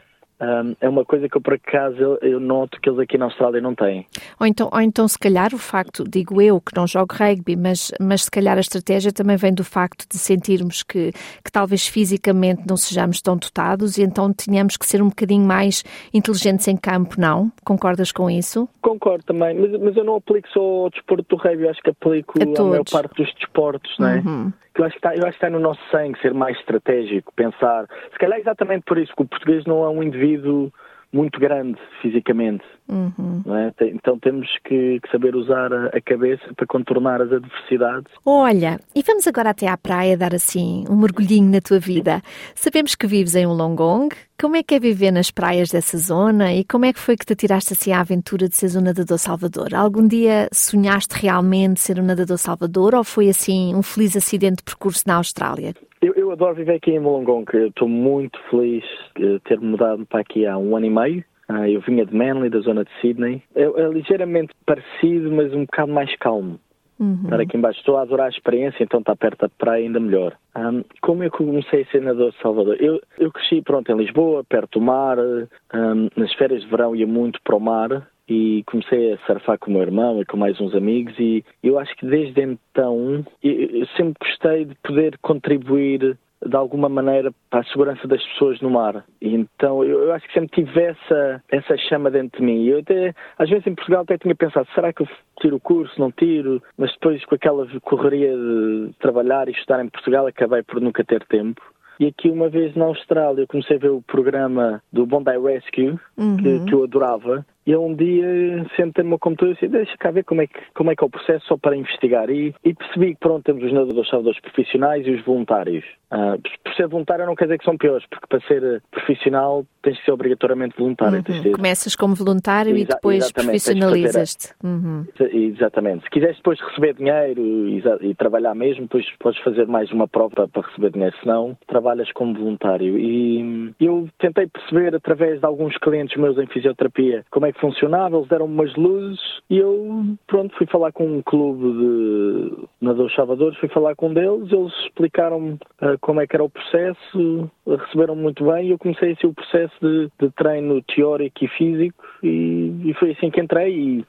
Um, 0.44 0.76
é 0.80 0.88
uma 0.88 1.04
coisa 1.04 1.28
que 1.28 1.36
eu, 1.36 1.40
por 1.40 1.54
acaso, 1.54 1.96
eu, 1.96 2.18
eu, 2.20 2.40
noto 2.40 2.78
que 2.80 2.88
eles 2.88 3.00
aqui 3.00 3.16
na 3.16 3.26
Austrália 3.26 3.60
não 3.60 3.74
têm. 3.74 4.06
Ou 4.38 4.46
então, 4.46 4.68
ou 4.70 4.80
então, 4.80 5.08
se 5.08 5.18
calhar, 5.18 5.54
o 5.54 5.58
facto, 5.58 6.04
digo 6.04 6.40
eu, 6.42 6.60
que 6.60 6.76
não 6.76 6.86
jogo 6.86 7.14
rugby, 7.14 7.56
mas, 7.56 7.90
mas 7.98 8.24
se 8.24 8.30
calhar 8.30 8.56
a 8.56 8.60
estratégia 8.60 9.10
também 9.12 9.36
vem 9.36 9.54
do 9.54 9.64
facto 9.64 10.06
de 10.08 10.18
sentirmos 10.18 10.82
que, 10.82 11.12
que 11.42 11.50
talvez 11.50 11.86
fisicamente 11.86 12.62
não 12.68 12.76
sejamos 12.76 13.22
tão 13.22 13.36
dotados 13.36 13.96
e 13.96 14.02
então 14.02 14.32
tínhamos 14.32 14.76
que 14.76 14.86
ser 14.86 15.00
um 15.02 15.08
bocadinho 15.08 15.46
mais 15.46 15.82
inteligentes 16.12 16.68
em 16.68 16.76
campo, 16.76 17.18
não? 17.18 17.50
Concordas 17.64 18.12
com 18.12 18.28
isso? 18.28 18.68
Concordo 18.82 19.24
também, 19.24 19.54
mas, 19.54 19.80
mas 19.80 19.96
eu 19.96 20.04
não 20.04 20.16
aplico 20.16 20.48
só 20.50 20.60
ao 20.60 20.90
desporto 20.90 21.24
do 21.28 21.42
rugby, 21.42 21.68
acho 21.68 21.80
que 21.80 21.90
aplico 21.90 22.34
a, 22.38 22.42
a 22.42 22.64
maior 22.64 22.84
parte 22.84 23.14
dos 23.22 23.32
desportos, 23.34 23.94
não 23.98 24.08
é? 24.08 24.16
Uhum 24.18 24.52
que 24.74 24.80
eu 24.80 24.86
acho 24.86 24.98
que 24.98 25.06
está 25.06 25.50
no 25.50 25.60
nosso 25.60 25.80
sangue 25.90 26.20
ser 26.20 26.34
mais 26.34 26.58
estratégico, 26.58 27.32
pensar. 27.34 27.86
Se 28.12 28.18
calhar 28.18 28.38
é 28.38 28.40
exatamente 28.40 28.84
por 28.84 28.98
isso 28.98 29.14
que 29.14 29.22
o 29.22 29.26
português 29.26 29.64
não 29.64 29.84
é 29.84 29.88
um 29.88 30.02
indivíduo 30.02 30.72
muito 31.14 31.38
grande 31.38 31.78
fisicamente. 32.02 32.64
Uhum. 32.88 33.42
É? 33.56 33.72
Então 33.86 34.18
temos 34.18 34.48
que, 34.64 35.00
saber 35.10 35.36
usar 35.36 35.72
a 35.72 36.00
cabeça 36.00 36.42
para 36.54 36.66
contornar 36.66 37.22
as 37.22 37.32
adversidades. 37.32 38.12
Olha, 38.26 38.80
e 38.94 39.02
vamos 39.02 39.26
agora 39.26 39.50
até 39.50 39.68
à 39.68 39.76
praia 39.76 40.16
dar 40.16 40.34
assim 40.34 40.84
um 40.90 40.96
mergulhinho 40.96 41.50
na 41.50 41.60
tua 41.60 41.78
vida. 41.78 42.20
Sabemos 42.54 42.94
que 42.96 43.06
vives 43.06 43.36
em 43.36 43.46
Wollongong. 43.46 44.08
Como 44.38 44.56
é 44.56 44.62
que 44.64 44.74
é 44.74 44.80
viver 44.80 45.12
nas 45.12 45.30
praias 45.30 45.70
dessa 45.70 45.96
zona 45.96 46.52
e 46.52 46.64
como 46.64 46.84
é 46.84 46.92
que 46.92 46.98
foi 46.98 47.16
que 47.16 47.24
te 47.24 47.36
tiraste 47.36 47.72
assim 47.72 47.92
à 47.92 48.00
aventura 48.00 48.48
de 48.48 48.56
ser 48.56 48.76
um 48.76 48.82
nadador 48.82 49.18
salvador? 49.18 49.72
Algum 49.72 50.06
dia 50.06 50.48
sonhaste 50.52 51.14
realmente 51.16 51.80
ser 51.80 52.00
um 52.00 52.04
nadador 52.04 52.36
salvador 52.36 52.96
ou 52.96 53.04
foi 53.04 53.28
assim 53.28 53.74
um 53.74 53.82
feliz 53.82 54.16
acidente 54.16 54.56
de 54.56 54.64
percurso 54.64 55.04
na 55.06 55.14
Austrália? 55.14 55.74
Eu, 56.04 56.12
eu 56.14 56.30
adoro 56.30 56.54
viver 56.54 56.74
aqui 56.74 56.90
em 56.90 56.98
Wollongong. 56.98 57.46
Estou 57.66 57.88
muito 57.88 58.38
feliz 58.50 58.84
de 59.16 59.40
ter 59.40 59.58
mudado 59.58 60.04
para 60.06 60.20
aqui 60.20 60.46
há 60.46 60.58
um 60.58 60.76
ano 60.76 60.86
e 60.86 60.90
meio 60.90 61.24
ah, 61.48 61.68
eu 61.68 61.80
vinha 61.80 62.06
de 62.06 62.14
Manly, 62.14 62.48
da 62.48 62.60
zona 62.60 62.84
de 62.84 62.90
Sydney. 63.00 63.42
É, 63.54 63.62
é 63.64 63.88
ligeiramente 63.88 64.54
parecido, 64.64 65.30
mas 65.30 65.52
um 65.52 65.64
bocado 65.66 65.92
mais 65.92 66.14
calmo. 66.16 66.58
Uhum. 66.98 67.20
Estar 67.24 67.40
aqui 67.40 67.56
embaixo. 67.56 67.80
Estou 67.80 67.96
a 67.96 68.02
adorar 68.02 68.26
a 68.26 68.30
experiência, 68.30 68.82
então 68.82 69.00
está 69.00 69.14
perto 69.16 69.40
da 69.40 69.48
praia 69.48 69.84
ainda 69.84 70.00
melhor. 70.00 70.36
Um, 70.56 70.82
como 71.02 71.22
eu 71.22 71.30
comecei 71.30 71.82
a 71.82 71.86
ser 71.86 72.00
nadador 72.00 72.30
de 72.30 72.40
Salvador? 72.40 72.76
Eu, 72.80 73.00
eu 73.18 73.32
cresci, 73.32 73.60
pronto, 73.60 73.90
em 73.90 73.96
Lisboa, 73.96 74.44
perto 74.44 74.78
do 74.78 74.84
mar. 74.84 75.18
Um, 75.18 76.08
nas 76.16 76.32
férias 76.34 76.62
de 76.62 76.68
verão 76.68 76.94
ia 76.94 77.06
muito 77.06 77.40
para 77.42 77.56
o 77.56 77.60
mar 77.60 78.08
e 78.28 78.62
comecei 78.66 79.12
a 79.12 79.18
surfar 79.26 79.58
com 79.58 79.70
o 79.70 79.74
meu 79.74 79.82
irmão 79.82 80.20
e 80.20 80.24
com 80.24 80.36
mais 80.36 80.60
uns 80.60 80.74
amigos 80.74 81.14
e 81.18 81.44
eu 81.62 81.78
acho 81.78 81.94
que 81.96 82.06
desde 82.06 82.40
então 82.40 83.24
eu 83.42 83.86
sempre 83.96 84.14
gostei 84.20 84.64
de 84.64 84.74
poder 84.76 85.18
contribuir 85.18 86.16
de 86.46 86.56
alguma 86.56 86.88
maneira 86.88 87.32
para 87.48 87.60
a 87.60 87.64
segurança 87.64 88.06
das 88.06 88.22
pessoas 88.22 88.60
no 88.60 88.70
mar. 88.70 89.04
E 89.20 89.34
então 89.34 89.82
eu, 89.82 90.04
eu, 90.04 90.12
acho 90.12 90.26
que 90.26 90.34
sempre 90.34 90.50
tive 90.50 90.82
essa, 90.82 91.42
essa 91.50 91.76
chama 91.76 92.10
dentro 92.10 92.38
de 92.38 92.44
mim. 92.44 92.66
Eu 92.66 92.80
até, 92.80 93.14
às 93.38 93.48
vezes 93.48 93.66
em 93.66 93.74
Portugal 93.74 94.02
até 94.02 94.18
tinha 94.18 94.34
pensado, 94.34 94.68
será 94.74 94.92
que 94.92 95.02
eu 95.02 95.08
tiro 95.40 95.56
o 95.56 95.60
curso, 95.60 95.98
não 95.98 96.12
tiro? 96.12 96.62
Mas 96.76 96.92
depois 96.92 97.24
com 97.24 97.34
aquela 97.34 97.66
correria 97.80 98.32
de 98.32 98.92
trabalhar 99.00 99.48
e 99.48 99.52
estudar 99.52 99.82
em 99.82 99.88
Portugal 99.88 100.26
acabei 100.26 100.62
por 100.62 100.80
nunca 100.80 101.02
ter 101.02 101.24
tempo. 101.26 101.62
E 101.98 102.06
aqui 102.06 102.28
uma 102.28 102.48
vez 102.48 102.74
na 102.74 102.86
Austrália 102.86 103.46
comecei 103.46 103.76
a 103.76 103.80
ver 103.80 103.90
o 103.90 104.02
programa 104.02 104.82
do 104.92 105.06
Bondi 105.06 105.38
Rescue, 105.38 105.98
uhum. 106.16 106.36
que, 106.36 106.64
que 106.64 106.74
eu 106.74 106.84
adorava, 106.84 107.46
e 107.66 107.70
eu 107.70 107.84
um 107.84 107.94
dia 107.94 108.66
sentei-me 108.76 109.10
no 109.10 109.18
computador 109.18 109.52
e 109.52 109.54
disse, 109.54 109.68
deixa 109.68 109.96
cá 109.96 110.10
ver 110.10 110.24
como 110.24 110.42
é 110.42 110.46
que, 110.46 110.58
como 110.74 110.90
é, 110.90 110.96
que 110.96 111.02
é 111.02 111.06
o 111.06 111.10
processo 111.10 111.46
só 111.46 111.56
para 111.56 111.76
investigar. 111.76 112.30
E, 112.30 112.54
e 112.64 112.74
percebi 112.74 113.14
que, 113.14 113.20
pronto, 113.20 113.44
temos 113.44 113.64
os 113.64 113.72
nadadores 113.72 114.08
salvadores 114.10 114.40
profissionais 114.40 115.06
e 115.06 115.10
os 115.10 115.24
voluntários. 115.24 115.84
Uh, 116.14 116.40
por 116.62 116.74
ser 116.74 116.86
voluntário 116.86 117.26
não 117.26 117.34
quer 117.34 117.46
dizer 117.46 117.58
que 117.58 117.64
são 117.64 117.76
piores, 117.76 118.06
porque 118.08 118.26
para 118.28 118.40
ser 118.46 118.80
profissional 118.90 119.66
tens 119.82 119.96
de 119.96 120.04
ser 120.04 120.12
obrigatoriamente 120.12 120.76
voluntário. 120.78 121.24
Uhum. 121.28 121.52
Começas 121.52 121.96
como 121.96 122.14
voluntário 122.14 122.70
Exa 122.70 122.80
e 122.80 122.84
depois 122.84 123.32
profissionalizas-te. 123.32 124.54
Uhum. 124.62 125.04
Exatamente. 125.18 126.04
Se 126.04 126.10
quiseres 126.10 126.36
depois 126.36 126.60
receber 126.60 126.94
dinheiro 126.94 127.40
e, 127.40 127.82
e, 128.02 128.14
trabalhar 128.14 128.54
mesmo, 128.54 128.82
depois 128.82 129.04
podes 129.18 129.40
fazer 129.42 129.66
mais 129.66 129.90
uma 129.90 130.06
prova 130.06 130.48
para 130.48 130.66
receber 130.68 130.90
dinheiro, 130.90 131.14
senão 131.20 131.56
trabalhas 131.66 132.10
como 132.12 132.34
voluntário. 132.34 132.96
E 132.96 133.74
eu 133.80 134.08
tentei 134.18 134.46
perceber 134.46 134.94
através 134.94 135.40
de 135.40 135.46
alguns 135.46 135.76
clientes 135.78 136.16
meus 136.16 136.38
em 136.38 136.46
fisioterapia 136.46 137.24
como 137.30 137.46
é 137.46 137.52
que 137.52 137.60
funcionava, 137.60 138.16
eles 138.16 138.28
deram 138.28 138.46
umas 138.46 138.74
luzes 138.76 139.20
e 139.50 139.58
eu, 139.58 140.16
pronto, 140.26 140.54
fui 140.56 140.66
falar 140.66 140.92
com 140.92 141.04
um 141.04 141.22
clube 141.22 141.62
de 141.62 142.66
nadadores 142.80 143.14
salvadores, 143.14 143.58
fui 143.58 143.68
falar 143.68 143.94
com 143.94 144.08
um 144.08 144.14
deles, 144.14 144.50
eles 144.52 144.72
explicaram-me 144.86 145.54
uh, 145.82 145.98
como 146.04 146.20
é 146.20 146.26
que 146.26 146.36
era 146.36 146.44
o 146.44 146.50
processo, 146.50 147.50
receberam 147.66 148.14
muito 148.14 148.44
bem 148.44 148.66
e 148.66 148.70
eu 148.72 148.78
comecei 148.78 149.12
a 149.12 149.16
ser 149.16 149.26
o 149.26 149.32
processo 149.32 149.74
de, 149.80 150.10
de 150.20 150.30
treino 150.32 150.82
teórico 150.82 151.42
e 151.42 151.48
físico 151.48 152.04
e, 152.22 152.74
e, 152.84 152.94
foi 152.98 153.12
assim 153.12 153.30
que 153.30 153.40
entrei 153.40 153.74
e, 153.74 154.04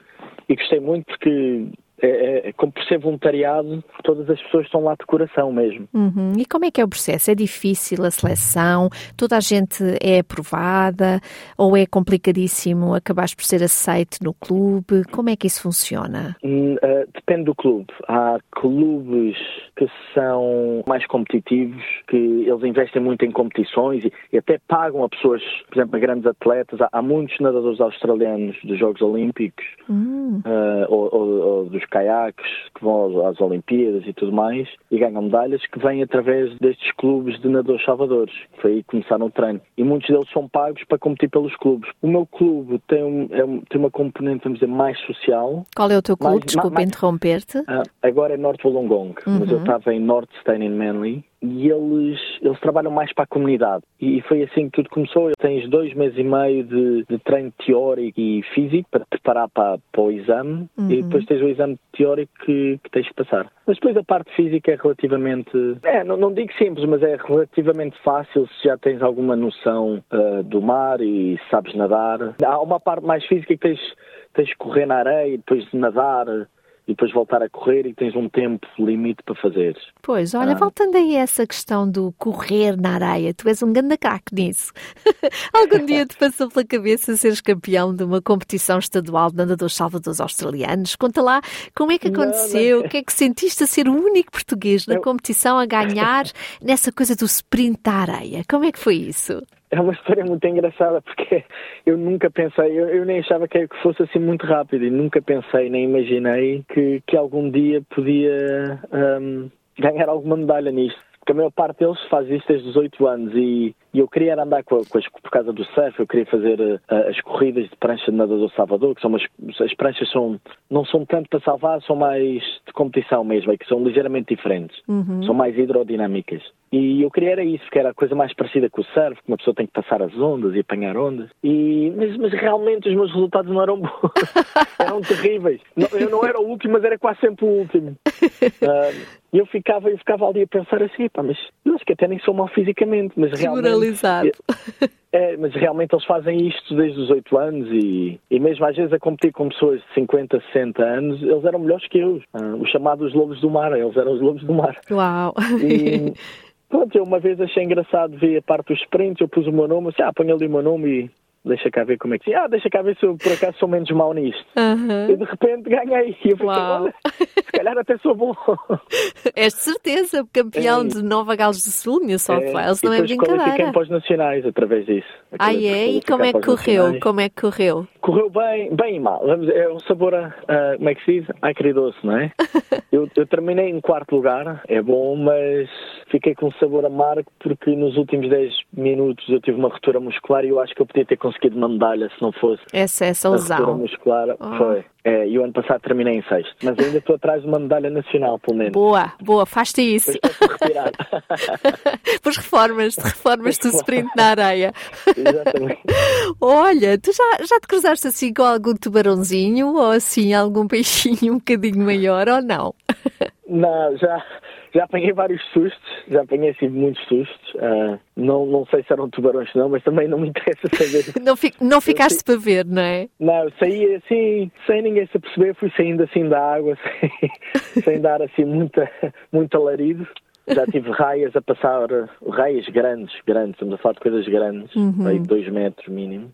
e 0.49 0.55
gostei 0.57 0.81
muito 0.81 1.05
porque 1.05 1.67
é, 2.01 2.07
é, 2.07 2.49
é, 2.49 2.53
como 2.53 2.71
por 2.71 2.83
ser 2.83 2.99
voluntariado, 2.99 3.83
todas 4.03 4.29
as 4.29 4.41
pessoas 4.43 4.65
estão 4.65 4.83
lá 4.83 4.95
de 4.95 5.05
coração 5.05 5.51
mesmo. 5.51 5.87
Uhum. 5.93 6.33
E 6.37 6.45
como 6.45 6.65
é 6.65 6.71
que 6.71 6.81
é 6.81 6.83
o 6.83 6.89
processo? 6.89 7.31
É 7.31 7.35
difícil 7.35 8.03
a 8.03 8.11
seleção? 8.11 8.89
Toda 9.17 9.37
a 9.37 9.39
gente 9.39 9.83
é 10.01 10.19
aprovada? 10.19 11.21
Ou 11.57 11.77
é 11.77 11.85
complicadíssimo 11.85 12.93
acabar 12.93 13.27
por 13.35 13.43
ser 13.43 13.63
aceito 13.63 14.17
no 14.21 14.33
clube? 14.33 15.03
Como 15.11 15.29
é 15.29 15.35
que 15.35 15.47
isso 15.47 15.61
funciona? 15.61 16.35
Uh, 16.43 17.09
depende 17.13 17.45
do 17.45 17.55
clube. 17.55 17.87
Há 18.07 18.37
clubes 18.51 19.37
que 19.77 19.87
são 20.13 20.83
mais 20.87 21.05
competitivos, 21.07 21.83
que 22.07 22.17
eles 22.17 22.63
investem 22.63 23.01
muito 23.01 23.25
em 23.25 23.31
competições 23.31 24.03
e, 24.03 24.11
e 24.33 24.37
até 24.37 24.59
pagam 24.67 25.03
a 25.03 25.09
pessoas, 25.09 25.41
por 25.69 25.77
exemplo, 25.77 25.95
a 25.95 25.99
grandes 25.99 26.25
atletas. 26.25 26.81
Há, 26.81 26.89
há 26.91 27.01
muitos 27.01 27.39
nadadores 27.39 27.79
australianos 27.79 28.57
dos 28.63 28.77
Jogos 28.77 29.01
Olímpicos 29.01 29.65
uh, 29.89 30.85
ou, 30.89 31.09
ou, 31.11 31.29
ou 31.39 31.65
dos 31.65 31.84
caiaques 31.87 32.45
que 32.73 32.83
vão 32.83 33.25
às 33.27 33.39
Olimpíadas 33.39 34.03
e 34.05 34.13
tudo 34.13 34.31
mais 34.31 34.67
e 34.91 34.97
ganham 34.97 35.23
medalhas 35.23 35.65
que 35.67 35.79
vêm 35.79 36.01
através 36.03 36.57
destes 36.59 36.91
clubes 36.93 37.39
de 37.41 37.47
nadadores 37.47 37.83
salvadores. 37.85 38.33
Foi 38.61 38.71
aí 38.71 38.83
que 38.83 38.89
começaram 38.89 39.27
o 39.27 39.31
treino. 39.31 39.61
E 39.77 39.83
muitos 39.83 40.09
deles 40.09 40.29
são 40.31 40.47
pagos 40.47 40.83
para 40.85 40.97
competir 40.97 41.29
pelos 41.29 41.55
clubes. 41.57 41.89
O 42.01 42.07
meu 42.07 42.25
clube 42.25 42.79
tem, 42.87 43.03
um, 43.03 43.23
é, 43.31 43.61
tem 43.69 43.79
uma 43.79 43.91
componente, 43.91 44.43
vamos 44.43 44.59
dizer, 44.59 44.71
mais 44.71 44.99
social. 45.01 45.65
Qual 45.75 45.89
é 45.89 45.97
o 45.97 46.01
teu 46.01 46.17
clube? 46.17 46.45
Desculpa 46.45 46.81
interromper-te. 46.81 47.59
Uh, 47.59 47.83
agora 48.01 48.33
é 48.33 48.37
Norte 48.37 48.65
Wollongong, 48.65 49.15
uhum. 49.25 49.39
mas 49.39 49.49
eu 49.49 49.57
uhum. 49.57 49.63
estava 49.63 49.93
em 49.93 49.99
North 49.99 50.29
Stein 50.41 50.69
Manly 50.69 51.23
e 51.51 51.69
eles, 51.69 52.19
eles 52.41 52.59
trabalham 52.59 52.91
mais 52.91 53.13
para 53.13 53.23
a 53.23 53.27
comunidade. 53.27 53.83
E 53.99 54.21
foi 54.21 54.43
assim 54.43 54.69
que 54.69 54.77
tudo 54.77 54.89
começou. 54.89 55.31
Tens 55.39 55.69
dois 55.69 55.93
meses 55.93 56.17
e 56.17 56.23
meio 56.23 56.63
de, 56.63 57.05
de 57.05 57.17
treino 57.19 57.51
teórico 57.65 58.19
e 58.19 58.43
físico 58.53 58.87
para 58.89 59.01
te 59.01 59.07
preparar 59.09 59.49
para, 59.49 59.77
para 59.91 60.01
o 60.01 60.11
exame 60.11 60.69
uhum. 60.77 60.91
e 60.91 61.01
depois 61.01 61.25
tens 61.25 61.41
o 61.41 61.47
exame 61.47 61.77
teórico 61.93 62.31
que, 62.45 62.79
que, 62.83 62.89
tens 62.91 63.07
que 63.07 63.13
passar. 63.13 63.51
Mas 63.65 63.77
depois 63.77 63.97
a 63.97 64.03
parte 64.03 64.33
física 64.35 64.71
é 64.71 64.75
relativamente, 64.75 65.51
é, 65.83 66.03
não, 66.03 66.17
não 66.17 66.33
digo 66.33 66.51
simples, 66.53 66.87
mas 66.87 67.01
é 67.01 67.15
relativamente 67.15 67.97
fácil 68.03 68.47
se 68.47 68.67
já 68.67 68.77
tens 68.77 69.01
alguma 69.01 69.35
noção 69.35 70.03
uh, 70.11 70.43
do 70.43 70.61
mar 70.61 71.01
e 71.01 71.39
sabes 71.49 71.73
nadar. 71.75 72.35
Há 72.43 72.59
uma 72.59 72.79
parte 72.79 73.05
mais 73.05 73.25
física 73.25 73.53
que 73.55 73.59
tens, 73.59 73.79
tens 74.33 74.49
de 74.49 74.55
correr 74.57 74.85
na 74.85 74.97
areia, 74.97 75.37
depois 75.37 75.65
de 75.69 75.77
nadar 75.77 76.25
e 76.87 76.91
depois 76.91 77.11
voltar 77.11 77.41
a 77.41 77.49
correr 77.49 77.85
e 77.85 77.93
tens 77.93 78.15
um 78.15 78.29
tempo 78.29 78.67
limite 78.77 79.23
para 79.23 79.35
fazer. 79.35 79.75
Pois, 80.01 80.33
olha, 80.33 80.51
ah. 80.51 80.55
voltando 80.55 80.95
aí 80.95 81.17
a 81.17 81.21
essa 81.21 81.45
questão 81.45 81.89
do 81.89 82.13
correr 82.17 82.79
na 82.79 82.91
areia, 82.91 83.33
tu 83.33 83.47
és 83.47 83.61
um 83.63 83.73
grande 83.73 83.97
craque 83.97 84.33
nisso. 84.33 84.71
Algum 85.53 85.85
dia 85.85 86.05
te 86.05 86.15
passou 86.15 86.49
pela 86.49 86.65
cabeça 86.65 87.15
seres 87.15 87.41
campeão 87.41 87.93
de 87.93 88.03
uma 88.03 88.21
competição 88.21 88.77
estadual 88.77 89.31
de 89.31 89.37
nadadores 89.37 89.73
salvadores 89.73 90.21
australianos? 90.21 90.95
Conta 90.95 91.21
lá 91.21 91.41
como 91.75 91.91
é 91.91 91.97
que 91.97 92.07
aconteceu, 92.07 92.81
o 92.81 92.89
que 92.89 92.97
é 92.97 93.03
que 93.03 93.13
sentiste 93.13 93.63
a 93.63 93.67
ser 93.67 93.87
o 93.87 93.93
único 93.93 94.31
português 94.31 94.85
na 94.85 94.99
competição 94.99 95.57
a 95.57 95.65
ganhar 95.65 96.25
nessa 96.61 96.91
coisa 96.91 97.15
do 97.15 97.25
sprint 97.25 97.79
da 97.83 97.93
areia? 97.93 98.43
Como 98.47 98.65
é 98.65 98.71
que 98.71 98.79
foi 98.79 98.95
isso? 98.95 99.41
É 99.75 99.81
uma 99.81 99.93
história 99.93 100.23
muito 100.25 100.45
engraçada 100.47 101.01
porque 101.01 101.43
eu 101.85 101.97
nunca 101.97 102.29
pensei, 102.31 102.71
eu, 102.71 102.89
eu 102.89 103.05
nem 103.05 103.19
achava 103.19 103.47
que 103.47 103.67
fosse 103.81 104.03
assim 104.03 104.19
muito 104.19 104.45
rápido 104.45 104.85
e 104.85 104.89
nunca 104.89 105.21
pensei 105.21 105.69
nem 105.69 105.85
imaginei 105.85 106.63
que, 106.69 107.01
que 107.05 107.17
algum 107.17 107.49
dia 107.49 107.81
podia 107.93 108.79
um, 109.21 109.49
ganhar 109.77 110.09
alguma 110.09 110.37
medalha 110.37 110.71
nisto. 110.71 110.99
Porque 111.19 111.31
a 111.31 111.35
maior 111.35 111.51
parte 111.51 111.79
deles 111.79 111.99
faz 112.07 112.29
isto 112.29 112.47
desde 112.47 112.69
os 112.69 112.75
8 112.75 113.07
anos 113.07 113.33
e 113.35 113.75
e 113.95 113.99
eu 113.99 114.09
queria 114.09 114.35
andar 114.37 114.61
com, 114.65 114.83
com 114.83 114.97
as, 114.97 115.07
por 115.07 115.31
causa 115.31 115.53
do 115.53 115.63
surf, 115.67 115.97
eu 115.97 116.05
queria 116.05 116.25
fazer 116.25 116.59
uh, 116.59 117.09
as 117.09 117.19
corridas 117.21 117.69
de 117.69 117.75
prancha 117.77 118.11
de 118.11 118.17
nadador 118.17 118.51
Salvador, 118.51 118.93
que 118.93 118.99
são 118.99 119.09
umas, 119.09 119.23
as 119.61 119.73
pranchas 119.73 120.11
são, 120.11 120.37
não 120.69 120.83
são 120.83 121.05
tanto 121.05 121.29
para 121.29 121.39
salvar, 121.39 121.81
são 121.83 121.95
mais 121.95 122.43
de 122.67 122.73
competição 122.73 123.23
mesmo, 123.23 123.53
é 123.53 123.57
que 123.57 123.65
são 123.65 123.81
ligeiramente 123.81 124.35
diferentes, 124.35 124.77
uhum. 124.85 125.23
são 125.23 125.33
mais 125.33 125.57
hidrodinâmicas. 125.57 126.43
E 126.77 127.03
eu 127.03 127.09
queria 127.09 127.31
era 127.31 127.43
isso, 127.43 127.63
que 127.71 127.79
era 127.79 127.91
a 127.91 127.93
coisa 127.93 128.13
mais 128.13 128.33
parecida 128.33 128.69
com 128.69 128.81
o 128.81 128.83
surf, 128.83 129.15
que 129.23 129.29
uma 129.29 129.37
pessoa 129.37 129.55
tem 129.55 129.65
que 129.65 129.71
passar 129.71 130.01
as 130.01 130.13
ondas 130.17 130.53
e 130.53 130.59
apanhar 130.59 130.97
ondas. 130.97 131.29
E, 131.41 131.93
mas, 131.95 132.17
mas 132.17 132.33
realmente 132.33 132.89
os 132.89 132.95
meus 132.95 133.13
resultados 133.13 133.49
não 133.49 133.61
eram 133.61 133.79
bons, 133.79 134.11
eram 134.77 134.99
terríveis. 134.99 135.61
eu 135.93 136.09
não 136.09 136.25
era 136.25 136.37
o 136.37 136.45
último, 136.45 136.73
mas 136.73 136.83
era 136.83 136.99
quase 136.99 137.21
sempre 137.21 137.45
o 137.45 137.47
último. 137.47 137.95
Uh, 138.05 139.05
e 139.31 139.37
eu 139.37 139.45
ficava, 139.45 139.89
eu 139.89 139.97
ficava 139.97 140.27
ali 140.27 140.41
a 140.41 140.47
pensar 140.47 140.83
assim, 140.83 141.07
pá, 141.07 141.23
mas 141.23 141.37
eu 141.63 141.75
acho 141.75 141.85
que 141.85 141.93
até 141.93 142.09
nem 142.09 142.19
sou 142.19 142.33
mal 142.33 142.49
fisicamente, 142.49 143.13
mas 143.15 143.31
realmente 143.39 143.63
Exato. 143.87 144.43
É, 145.15 145.37
mas 145.37 145.53
realmente 145.53 145.93
eles 145.93 146.03
fazem 146.03 146.45
isto 146.45 146.75
desde 146.75 146.99
os 146.99 147.09
8 147.09 147.37
anos 147.37 147.69
e, 147.71 148.19
e 148.29 148.37
mesmo 148.37 148.65
às 148.65 148.75
vezes 148.75 148.91
a 148.91 148.99
competir 148.99 149.31
com 149.31 149.47
pessoas 149.47 149.79
de 149.79 149.93
50, 149.93 150.43
60 150.51 150.83
anos, 150.83 151.23
eles 151.23 151.45
eram 151.45 151.59
melhores 151.59 151.87
que 151.87 151.99
eu. 151.99 152.21
Uh, 152.33 152.61
os 152.61 152.69
chamados 152.69 153.13
lobos 153.13 153.39
do 153.39 153.49
mar, 153.49 153.71
eles 153.71 153.95
eram 153.95 154.11
os 154.11 154.19
lobos 154.19 154.43
do 154.43 154.53
mar. 154.53 154.77
Uau! 154.91 155.33
E, 155.63 156.13
pronto, 156.67 156.97
eu 156.97 157.05
uma 157.05 157.17
vez 157.17 157.39
achei 157.39 157.63
engraçado 157.63 158.17
ver 158.17 158.39
a 158.39 158.41
parte 158.41 158.73
dos 158.73 158.81
sprints, 158.81 159.21
eu 159.21 159.29
pus 159.29 159.47
o 159.47 159.53
meu 159.53 159.69
nome, 159.69 159.87
assim, 159.87 160.01
ah, 160.01 160.11
põe 160.13 160.29
ali 160.29 160.47
o 160.47 160.51
meu 160.51 160.61
nome 160.61 160.89
e 160.89 161.11
deixa 161.45 161.69
cá 161.71 161.83
ver 161.83 161.97
como 161.97 162.13
é 162.15 162.19
que. 162.19 162.33
Ah, 162.33 162.47
deixa 162.47 162.69
cá 162.69 162.81
ver 162.81 162.97
se 162.97 163.05
eu 163.05 163.17
por 163.17 163.31
acaso 163.31 163.57
sou 163.57 163.69
menos 163.69 163.89
mau 163.91 164.13
nisto. 164.13 164.45
Uhum. 164.57 165.09
E 165.09 165.15
de 165.15 165.23
repente 165.23 165.69
ganhei. 165.69 166.17
E 166.23 166.29
eu 166.29 166.37
fiquei, 166.37 166.47
olha, 166.47 166.93
se 167.19 167.51
calhar 167.51 167.77
até 167.77 167.97
sou 167.97 168.15
bom. 168.15 168.33
És 169.35 169.53
de 169.53 169.59
certeza, 169.59 170.25
campeão 170.33 170.81
é. 170.81 170.87
de 170.87 171.03
Nova 171.03 171.35
Gales 171.35 171.63
do 171.63 171.71
Sul, 171.71 172.01
New 172.01 172.19
South 172.19 172.41
é. 172.41 172.51
Wales, 172.51 172.81
não 172.81 172.93
é 172.93 173.01
brincadeira. 173.01 173.41
Qualifiquei 173.41 173.71
para 173.71 173.81
os 173.81 173.89
nacionais 173.89 174.45
através 174.45 174.85
disso. 174.85 175.07
Ah, 175.39 175.53
é? 175.53 175.87
E 175.87 176.01
como 176.01 176.23
é 176.23 176.33
que 176.33 176.41
correu? 176.41 176.99
Como 176.99 177.21
é 177.21 177.29
que 177.29 177.41
correu? 177.41 177.87
Correu 178.01 178.29
bem, 178.29 178.73
bem 178.75 178.95
e 178.95 178.99
mal. 178.99 179.21
Vamos, 179.25 179.49
é 179.49 179.69
um 179.69 179.79
sabor, 179.81 180.13
a, 180.13 180.27
uh, 180.27 180.77
como 180.77 180.89
é 180.89 180.95
que 180.95 181.05
se 181.05 181.19
diz? 181.19 181.35
Ai, 181.41 181.53
queridoso, 181.53 181.97
não 182.03 182.17
é? 182.17 182.31
eu, 182.91 183.09
eu 183.15 183.27
terminei 183.27 183.69
em 183.69 183.81
quarto 183.81 184.15
lugar, 184.15 184.61
é 184.67 184.81
bom, 184.81 185.15
mas 185.15 185.69
fiquei 186.15 186.33
com 186.33 186.47
um 186.47 186.51
sabor 186.53 186.85
amargo 186.85 187.29
porque 187.39 187.75
nos 187.75 187.97
últimos 187.97 188.29
10 188.29 188.53
minutos 188.73 189.27
eu 189.27 189.41
tive 189.41 189.57
uma 189.57 189.67
ruptura 189.67 189.99
muscular 189.99 190.45
e 190.45 190.49
eu 190.49 190.59
acho 190.61 190.73
que 190.73 190.81
eu 190.81 190.85
podia 190.85 191.05
ter 191.05 191.17
conseguido 191.17 191.57
uma 191.57 191.67
medalha 191.67 192.09
se 192.09 192.21
não 192.21 192.31
fosse 192.31 192.63
essa, 192.71 193.05
essa 193.05 193.29
lesão. 193.29 193.57
a 193.57 193.59
ruptura 193.59 193.77
muscular. 193.77 194.35
Oh. 194.39 194.57
Foi. 194.57 194.85
É, 195.07 195.27
e 195.27 195.37
o 195.37 195.43
ano 195.43 195.53
passado 195.53 195.81
terminei 195.81 196.15
em 196.15 196.23
sexto, 196.23 196.55
mas 196.63 196.79
ainda 196.79 196.97
estou 196.97 197.15
atrás 197.15 197.43
de 197.43 197.47
uma 197.47 197.59
medalha 197.59 197.91
nacional, 197.91 198.39
pelo 198.39 198.57
menos. 198.57 198.73
Boa, 198.73 199.13
boa, 199.21 199.45
faz-te 199.45 199.81
isso. 199.81 200.11
Pois 202.23 202.37
reformas, 202.37 202.95
reformas 202.97 203.57
do 203.59 203.67
sprint 203.67 204.09
na 204.15 204.29
areia. 204.31 204.73
Exatamente. 205.15 205.81
Olha, 206.41 206.97
tu 206.97 207.11
já, 207.13 207.45
já 207.45 207.59
te 207.59 207.67
cruzaste 207.67 208.07
assim 208.07 208.33
com 208.33 208.41
algum 208.41 208.73
tubarãozinho 208.73 209.75
ou 209.75 209.91
assim 209.91 210.33
algum 210.33 210.67
peixinho 210.67 211.33
um 211.33 211.37
bocadinho 211.37 211.85
maior 211.85 212.27
ou 212.27 212.41
não? 212.41 212.73
Não, 213.47 213.95
já, 213.97 214.25
já 214.73 214.85
apanhei 214.85 215.13
vários 215.13 215.41
sustos, 215.53 216.03
já 216.07 216.23
apanhei 216.23 216.49
assim 216.49 216.67
muitos 216.67 217.03
sustos. 217.07 217.53
Uh, 217.55 217.99
não, 218.15 218.45
não 218.45 218.65
sei 218.65 218.83
se 218.83 218.91
eram 218.91 219.07
tubarões 219.09 219.53
não, 219.53 219.69
mas 219.69 219.83
também 219.83 220.07
não 220.07 220.17
me 220.17 220.29
interessa 220.29 220.67
saber. 220.73 221.13
não, 221.23 221.35
fi, 221.35 221.53
não 221.61 221.79
ficaste 221.79 222.23
para 222.23 222.37
ver, 222.37 222.65
não 222.65 222.81
é? 222.81 223.07
Não, 223.19 223.47
saí 223.59 223.95
assim, 223.95 224.51
sem 224.65 224.81
ninguém 224.81 225.05
se 225.07 225.19
perceber, 225.19 225.53
fui 225.55 225.71
saindo 225.77 226.03
assim 226.03 226.27
da 226.27 226.39
água, 226.39 226.75
sem, 227.71 227.83
sem 227.83 228.01
dar 228.01 228.21
assim 228.21 228.45
muita, 228.45 228.89
muito 229.31 229.55
alarido. 229.55 230.07
Já 230.47 230.65
tive 230.65 230.91
raias 230.91 231.35
a 231.35 231.41
passar, 231.41 231.87
raias 232.31 232.67
grandes, 232.69 233.15
grandes, 233.25 233.55
estamos 233.55 233.75
a 233.75 233.77
falar 233.77 233.93
de 233.93 233.99
coisas 233.99 234.27
grandes, 234.27 234.75
uhum. 234.75 235.07
aí 235.07 235.19
dois 235.19 235.47
metros 235.49 235.87
mínimo, 235.87 236.31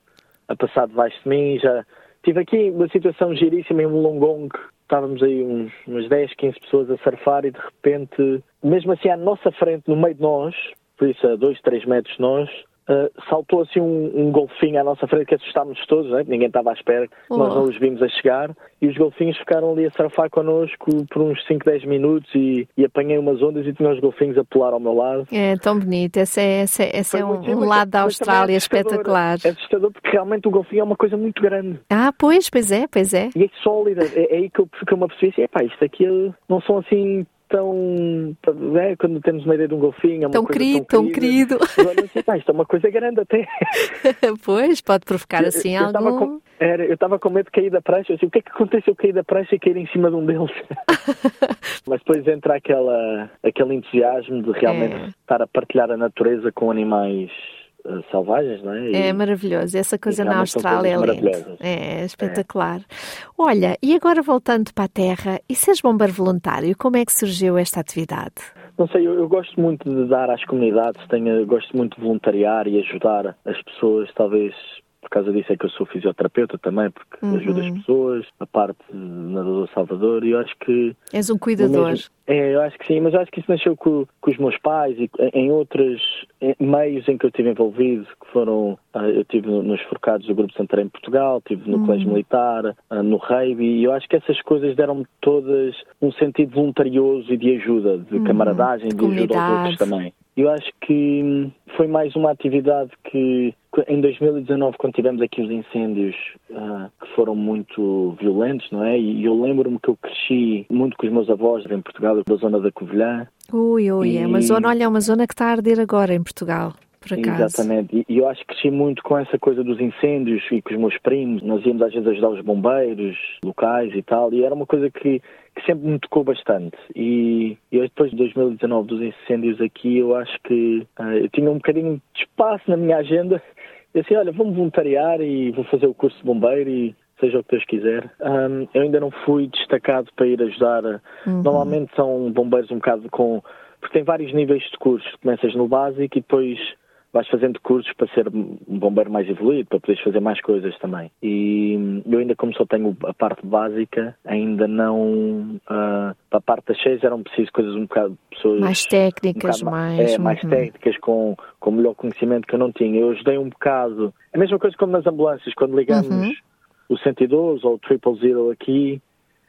a 0.47 0.55
passar 0.55 0.87
debaixo 0.87 1.17
de 1.23 1.29
mim 1.29 1.59
já. 1.59 1.85
Tive 2.23 2.41
aqui 2.41 2.69
uma 2.69 2.87
situação 2.89 3.33
giríssima 3.35 3.81
em 3.81 3.85
um 3.85 4.01
longong 4.01 4.49
estávamos 4.91 5.23
aí 5.23 5.41
uns, 5.41 5.71
umas 5.87 6.09
10, 6.09 6.35
15 6.35 6.59
pessoas 6.59 6.91
a 6.91 6.97
surfar 6.97 7.45
e 7.45 7.51
de 7.51 7.57
repente, 7.57 8.43
mesmo 8.61 8.91
assim 8.91 9.07
à 9.07 9.15
nossa 9.15 9.49
frente, 9.53 9.83
no 9.87 9.95
meio 9.95 10.13
de 10.13 10.21
nós, 10.21 10.53
por 10.97 11.07
isso 11.07 11.25
a 11.25 11.37
2, 11.37 11.61
3 11.61 11.85
metros 11.85 12.13
de 12.15 12.21
nós, 12.21 12.49
Uh, 12.91 13.09
saltou 13.29 13.61
assim 13.61 13.79
um, 13.79 14.11
um, 14.13 14.31
golfinho 14.31 14.81
à 14.81 14.83
nossa 14.83 15.07
frente 15.07 15.27
que 15.27 15.35
assustámos 15.35 15.79
todos, 15.87 16.11
né? 16.11 16.25
ninguém 16.27 16.47
estava 16.47 16.71
à 16.71 16.73
espera, 16.73 17.07
oh. 17.29 17.37
nós 17.37 17.55
não 17.55 17.63
os 17.63 17.79
vimos 17.79 18.03
a 18.03 18.09
chegar 18.09 18.51
e 18.81 18.87
os 18.87 18.97
golfinhos 18.97 19.37
ficaram 19.37 19.71
ali 19.71 19.85
a 19.85 19.91
surfar 19.91 20.29
connosco 20.29 21.05
por 21.09 21.21
uns 21.21 21.41
5, 21.45 21.63
10 21.63 21.85
minutos 21.85 22.29
e, 22.35 22.67
e 22.75 22.83
apanhei 22.83 23.17
umas 23.17 23.41
ondas 23.41 23.65
e 23.65 23.71
tinha 23.71 23.89
os 23.89 23.99
golfinhos 24.01 24.37
a 24.37 24.43
pular 24.43 24.73
ao 24.73 24.79
meu 24.79 24.93
lado. 24.93 25.25
É 25.31 25.55
tão 25.55 25.79
bonito, 25.79 26.17
esse 26.17 26.41
é, 26.41 26.63
esse 26.63 26.83
é, 26.83 26.99
esse 26.99 27.17
é 27.17 27.23
um, 27.23 27.39
um 27.39 27.65
lado 27.65 27.91
da 27.91 28.01
Austrália 28.01 28.55
é 28.55 28.57
espetacular. 28.57 29.37
É 29.45 29.49
assustador 29.49 29.91
porque 29.91 30.09
realmente 30.09 30.49
o 30.49 30.51
golfinho 30.51 30.81
é 30.81 30.83
uma 30.83 30.97
coisa 30.97 31.15
muito 31.15 31.41
grande. 31.41 31.79
Ah, 31.89 32.11
pois, 32.17 32.49
pois 32.49 32.73
é, 32.73 32.87
pois 32.91 33.13
é. 33.13 33.29
E 33.33 33.45
é 33.45 33.49
sólida, 33.63 34.03
é, 34.03 34.33
é 34.33 34.37
aí 34.37 34.49
que 34.49 34.59
eu, 34.59 34.67
que 34.67 34.93
eu 34.93 34.97
me 34.97 35.05
apercebi 35.05 35.29
assim, 35.29 35.65
isto 35.65 35.85
aqui 35.85 36.33
não 36.49 36.59
são 36.61 36.79
assim 36.79 37.25
tão. 37.51 38.35
É, 38.79 38.95
quando 38.95 39.19
temos 39.19 39.45
uma 39.45 39.53
ideia 39.53 39.67
de 39.67 39.75
um 39.75 39.79
golfinho, 39.79 40.23
é 40.23 40.27
uma 40.27 40.31
tão 40.31 40.45
coisa 40.45 40.59
querido, 40.59 40.85
tão 40.85 41.11
querido. 41.11 41.57
Olha, 41.77 42.05
assim, 42.05 42.23
pá, 42.23 42.37
isto 42.37 42.49
é 42.49 42.53
uma 42.53 42.65
coisa 42.65 42.89
grande 42.89 43.19
até. 43.19 43.45
pois, 44.43 44.81
pode 44.81 45.05
provocar 45.05 45.43
assim 45.43 45.75
eu, 45.75 45.91
eu 45.91 46.07
algum. 46.07 46.17
Com, 46.17 46.41
era, 46.59 46.85
eu 46.85 46.93
estava 46.93 47.19
com 47.19 47.29
medo 47.29 47.45
de 47.45 47.51
cair 47.51 47.69
da 47.69 47.81
prancha. 47.81 48.13
Assim, 48.13 48.25
o 48.25 48.31
que 48.31 48.39
é 48.39 48.41
que 48.41 48.51
acontece 48.51 48.85
se 48.85 48.91
eu 48.91 48.95
cair 48.95 49.13
da 49.13 49.23
prancha 49.23 49.55
e 49.55 49.59
cair 49.59 49.77
em 49.77 49.87
cima 49.87 50.09
de 50.09 50.15
um 50.15 50.25
deles? 50.25 50.51
Mas 51.87 51.99
depois 51.99 52.25
entra 52.27 52.55
aquela, 52.55 53.29
aquele 53.43 53.75
entusiasmo 53.75 54.41
de 54.41 54.51
realmente 54.59 54.95
é. 54.95 55.07
estar 55.07 55.41
a 55.41 55.47
partilhar 55.47 55.91
a 55.91 55.97
natureza 55.97 56.51
com 56.51 56.71
animais 56.71 57.29
eh, 57.85 57.99
selvagens, 58.11 58.63
não 58.63 58.73
é? 58.73 58.89
E, 58.89 58.95
é 58.95 59.13
maravilhoso. 59.13 59.77
Essa 59.77 59.97
coisa 59.97 60.23
na 60.23 60.39
Austrália 60.39 60.95
é 60.95 60.97
linda. 60.97 61.57
É 61.59 62.05
espetacular. 62.05 62.79
É. 62.79 62.83
Olha, 63.37 63.77
e 63.81 63.95
agora 63.95 64.21
voltando 64.21 64.73
para 64.73 64.85
a 64.85 64.87
Terra, 64.87 65.39
e 65.49 65.55
seres 65.55 65.81
bombeiro 65.81 66.13
voluntário, 66.13 66.75
como 66.77 66.97
é 66.97 67.05
que 67.05 67.13
surgiu 67.13 67.57
esta 67.57 67.79
atividade? 67.79 68.35
Não 68.77 68.87
sei, 68.87 69.05
eu, 69.05 69.13
eu, 69.13 69.27
gosto 69.27 69.59
muito 69.59 69.87
de 69.87 70.07
dar 70.07 70.29
às 70.29 70.43
comunidades, 70.45 71.05
tenho, 71.07 71.45
gosto 71.45 71.75
muito 71.75 71.95
de 71.95 72.01
voluntariar 72.01 72.67
e 72.67 72.79
ajudar 72.79 73.35
as 73.45 73.61
pessoas, 73.63 74.09
talvez 74.15 74.53
por 75.01 75.09
causa 75.09 75.31
disso 75.31 75.51
é 75.51 75.57
que 75.57 75.65
eu 75.65 75.69
sou 75.71 75.85
fisioterapeuta 75.87 76.57
também, 76.59 76.89
porque 76.91 77.25
uhum. 77.25 77.35
ajudo 77.35 77.61
as 77.61 77.69
pessoas, 77.71 78.25
a 78.39 78.45
parte 78.45 78.79
nadador 78.93 79.67
Salvador, 79.73 80.23
e 80.23 80.31
eu 80.31 80.39
acho 80.39 80.55
que. 80.59 80.95
És 81.11 81.29
um 81.29 81.37
cuidador. 81.37 81.95
É, 82.27 82.53
eu 82.53 82.61
acho 82.61 82.77
que 82.77 82.87
sim, 82.87 83.01
mas 83.01 83.13
acho 83.15 83.31
que 83.31 83.39
isso 83.39 83.51
nasceu 83.51 83.75
com, 83.75 84.05
com 84.21 84.31
os 84.31 84.37
meus 84.37 84.57
pais 84.59 84.95
e 84.97 85.09
em 85.33 85.51
outros 85.51 86.01
meios 86.59 87.07
em 87.09 87.17
que 87.17 87.25
eu 87.25 87.29
estive 87.29 87.49
envolvido, 87.49 88.05
que 88.05 88.31
foram. 88.31 88.77
Ah, 88.93 89.09
eu 89.09 89.21
estive 89.21 89.49
nos 89.49 89.81
forcados 89.83 90.27
do 90.27 90.35
Grupo 90.35 90.53
Santarém 90.53 90.85
em 90.85 90.89
Portugal, 90.89 91.39
estive 91.39 91.69
no 91.69 91.77
uhum. 91.77 91.85
Colégio 91.85 92.09
Militar, 92.09 92.75
ah, 92.89 93.03
no 93.03 93.17
Rugby, 93.17 93.65
e 93.65 93.83
eu 93.83 93.91
acho 93.93 94.07
que 94.07 94.15
essas 94.15 94.39
coisas 94.43 94.75
deram-me 94.75 95.05
todas 95.19 95.75
um 96.01 96.11
sentido 96.13 96.53
voluntarioso 96.53 97.33
e 97.33 97.37
de 97.37 97.55
ajuda, 97.57 97.97
de 97.97 98.17
uhum. 98.17 98.23
camaradagem, 98.23 98.89
de, 98.89 98.95
de 98.95 99.05
ajuda 99.05 99.39
aos 99.39 99.57
outros 99.57 99.77
também. 99.77 100.13
Eu 100.35 100.49
acho 100.49 100.71
que 100.81 101.51
foi 101.75 101.87
mais 101.87 102.15
uma 102.15 102.31
atividade 102.31 102.91
que 103.03 103.53
em 103.87 104.01
2019, 104.01 104.77
quando 104.77 104.93
tivemos 104.93 105.21
aqui 105.21 105.41
os 105.41 105.49
incêndios 105.49 106.15
uh, 106.49 106.89
que 107.01 107.15
foram 107.15 107.35
muito 107.35 108.15
violentos, 108.19 108.69
não 108.71 108.83
é? 108.83 108.99
E 108.99 109.23
eu 109.23 109.39
lembro-me 109.39 109.79
que 109.79 109.89
eu 109.89 109.97
cresci 109.97 110.65
muito 110.69 110.97
com 110.97 111.07
os 111.07 111.13
meus 111.13 111.29
avós 111.29 111.65
em 111.65 111.81
Portugal, 111.81 112.21
da 112.25 112.35
zona 112.35 112.59
da 112.59 112.71
Covilhã. 112.71 113.27
Ui, 113.51 113.91
ui, 113.91 114.09
e... 114.09 114.17
é 114.17 114.27
uma 114.27 114.41
zona, 114.41 114.69
olha, 114.69 114.83
é 114.83 114.87
uma 114.87 114.99
zona 114.99 115.25
que 115.25 115.33
está 115.33 115.47
a 115.47 115.51
arder 115.51 115.79
agora 115.79 116.13
em 116.13 116.23
Portugal. 116.23 116.73
Por 116.99 117.17
acaso. 117.17 117.43
Exatamente, 117.43 118.05
e 118.07 118.17
eu 118.17 118.27
acho 118.27 118.41
que 118.41 118.47
cresci 118.47 118.69
muito 118.69 119.01
com 119.01 119.17
essa 119.17 119.39
coisa 119.39 119.63
dos 119.63 119.79
incêndios 119.79 120.43
e 120.51 120.61
com 120.61 120.71
os 120.73 120.79
meus 120.79 120.97
primos. 120.99 121.41
Nós 121.41 121.65
íamos 121.65 121.81
às 121.81 121.91
vezes 121.91 122.07
ajudar 122.07 122.29
os 122.29 122.41
bombeiros 122.41 123.17
locais 123.43 123.91
e 123.95 124.03
tal, 124.03 124.31
e 124.31 124.43
era 124.43 124.53
uma 124.53 124.67
coisa 124.67 124.89
que 124.91 125.19
sempre 125.65 125.87
me 125.87 125.99
tocou 125.99 126.23
bastante. 126.23 126.77
E 126.95 127.57
eu, 127.71 127.81
depois 127.81 128.11
de 128.11 128.17
2019, 128.17 128.87
dos 128.87 129.01
incêndios 129.01 129.59
aqui, 129.61 129.97
eu 129.97 130.15
acho 130.15 130.37
que 130.43 130.87
uh, 130.99 131.11
eu 131.13 131.29
tinha 131.29 131.49
um 131.49 131.55
bocadinho 131.55 132.01
de 132.13 132.21
espaço 132.21 132.69
na 132.69 132.77
minha 132.77 132.97
agenda. 132.97 133.41
Eu 133.93 134.01
disse, 134.01 134.15
olha, 134.15 134.31
vou-me 134.31 134.55
voluntariar 134.55 135.21
e 135.21 135.51
vou 135.51 135.63
fazer 135.65 135.87
o 135.87 135.93
curso 135.93 136.17
de 136.17 136.23
bombeiro 136.23 136.69
e 136.69 136.95
seja 137.19 137.39
o 137.39 137.43
que 137.43 137.51
Deus 137.51 137.65
quiser. 137.65 138.11
Um, 138.21 138.67
eu 138.73 138.81
ainda 138.81 138.99
não 138.99 139.11
fui 139.11 139.47
destacado 139.47 140.09
para 140.15 140.27
ir 140.27 140.41
ajudar. 140.41 140.83
Uhum. 141.25 141.43
Normalmente 141.43 141.93
são 141.95 142.31
bombeiros 142.31 142.71
um 142.71 142.75
bocado 142.75 143.09
com... 143.09 143.43
Porque 143.79 143.93
tem 143.93 144.03
vários 144.03 144.31
níveis 144.33 144.63
de 144.63 144.77
curso. 144.77 145.07
Começas 145.21 145.55
no 145.55 145.67
básico 145.67 146.17
e 146.17 146.21
depois 146.21 146.59
vais 147.13 147.27
fazendo 147.27 147.59
cursos 147.61 147.91
para 147.93 148.07
ser 148.13 148.27
um 148.29 148.57
bombeiro 148.79 149.11
mais 149.11 149.27
evoluído, 149.29 149.67
para 149.67 149.79
poderes 149.79 150.01
fazer 150.03 150.19
mais 150.21 150.39
coisas 150.41 150.77
também. 150.79 151.11
E 151.21 152.01
eu 152.05 152.19
ainda, 152.19 152.35
como 152.35 152.53
só 152.53 152.65
tenho 152.65 152.95
a 153.05 153.13
parte 153.13 153.45
básica, 153.45 154.15
ainda 154.25 154.67
não. 154.67 155.59
Uh, 155.69 156.15
para 156.29 156.39
a 156.39 156.41
parte 156.41 156.67
das 156.67 156.77
cheias 156.77 157.03
eram 157.03 157.21
preciso 157.21 157.51
coisas 157.51 157.75
um 157.75 157.81
bocado. 157.81 158.17
Pessoas, 158.29 158.61
mais 158.61 158.85
técnicas, 158.85 159.61
um 159.61 159.69
mais. 159.69 160.13
É, 160.13 160.17
mais 160.17 160.41
uhum. 160.43 160.49
técnicas, 160.49 160.97
com, 160.99 161.35
com 161.59 161.71
melhor 161.71 161.95
conhecimento 161.95 162.47
que 162.47 162.55
eu 162.55 162.59
não 162.59 162.71
tinha. 162.71 162.99
Eu 162.99 163.11
ajudei 163.11 163.37
um 163.37 163.49
bocado. 163.49 164.13
A 164.33 164.37
mesma 164.37 164.57
coisa 164.57 164.77
como 164.77 164.93
nas 164.93 165.05
ambulâncias, 165.05 165.53
quando 165.53 165.77
ligamos 165.77 166.09
uhum. 166.09 166.33
o 166.89 166.97
112 166.97 167.65
ou 167.65 167.75
o 167.75 167.79
Triple 167.79 168.19
Zero 168.19 168.51
aqui, 168.51 169.01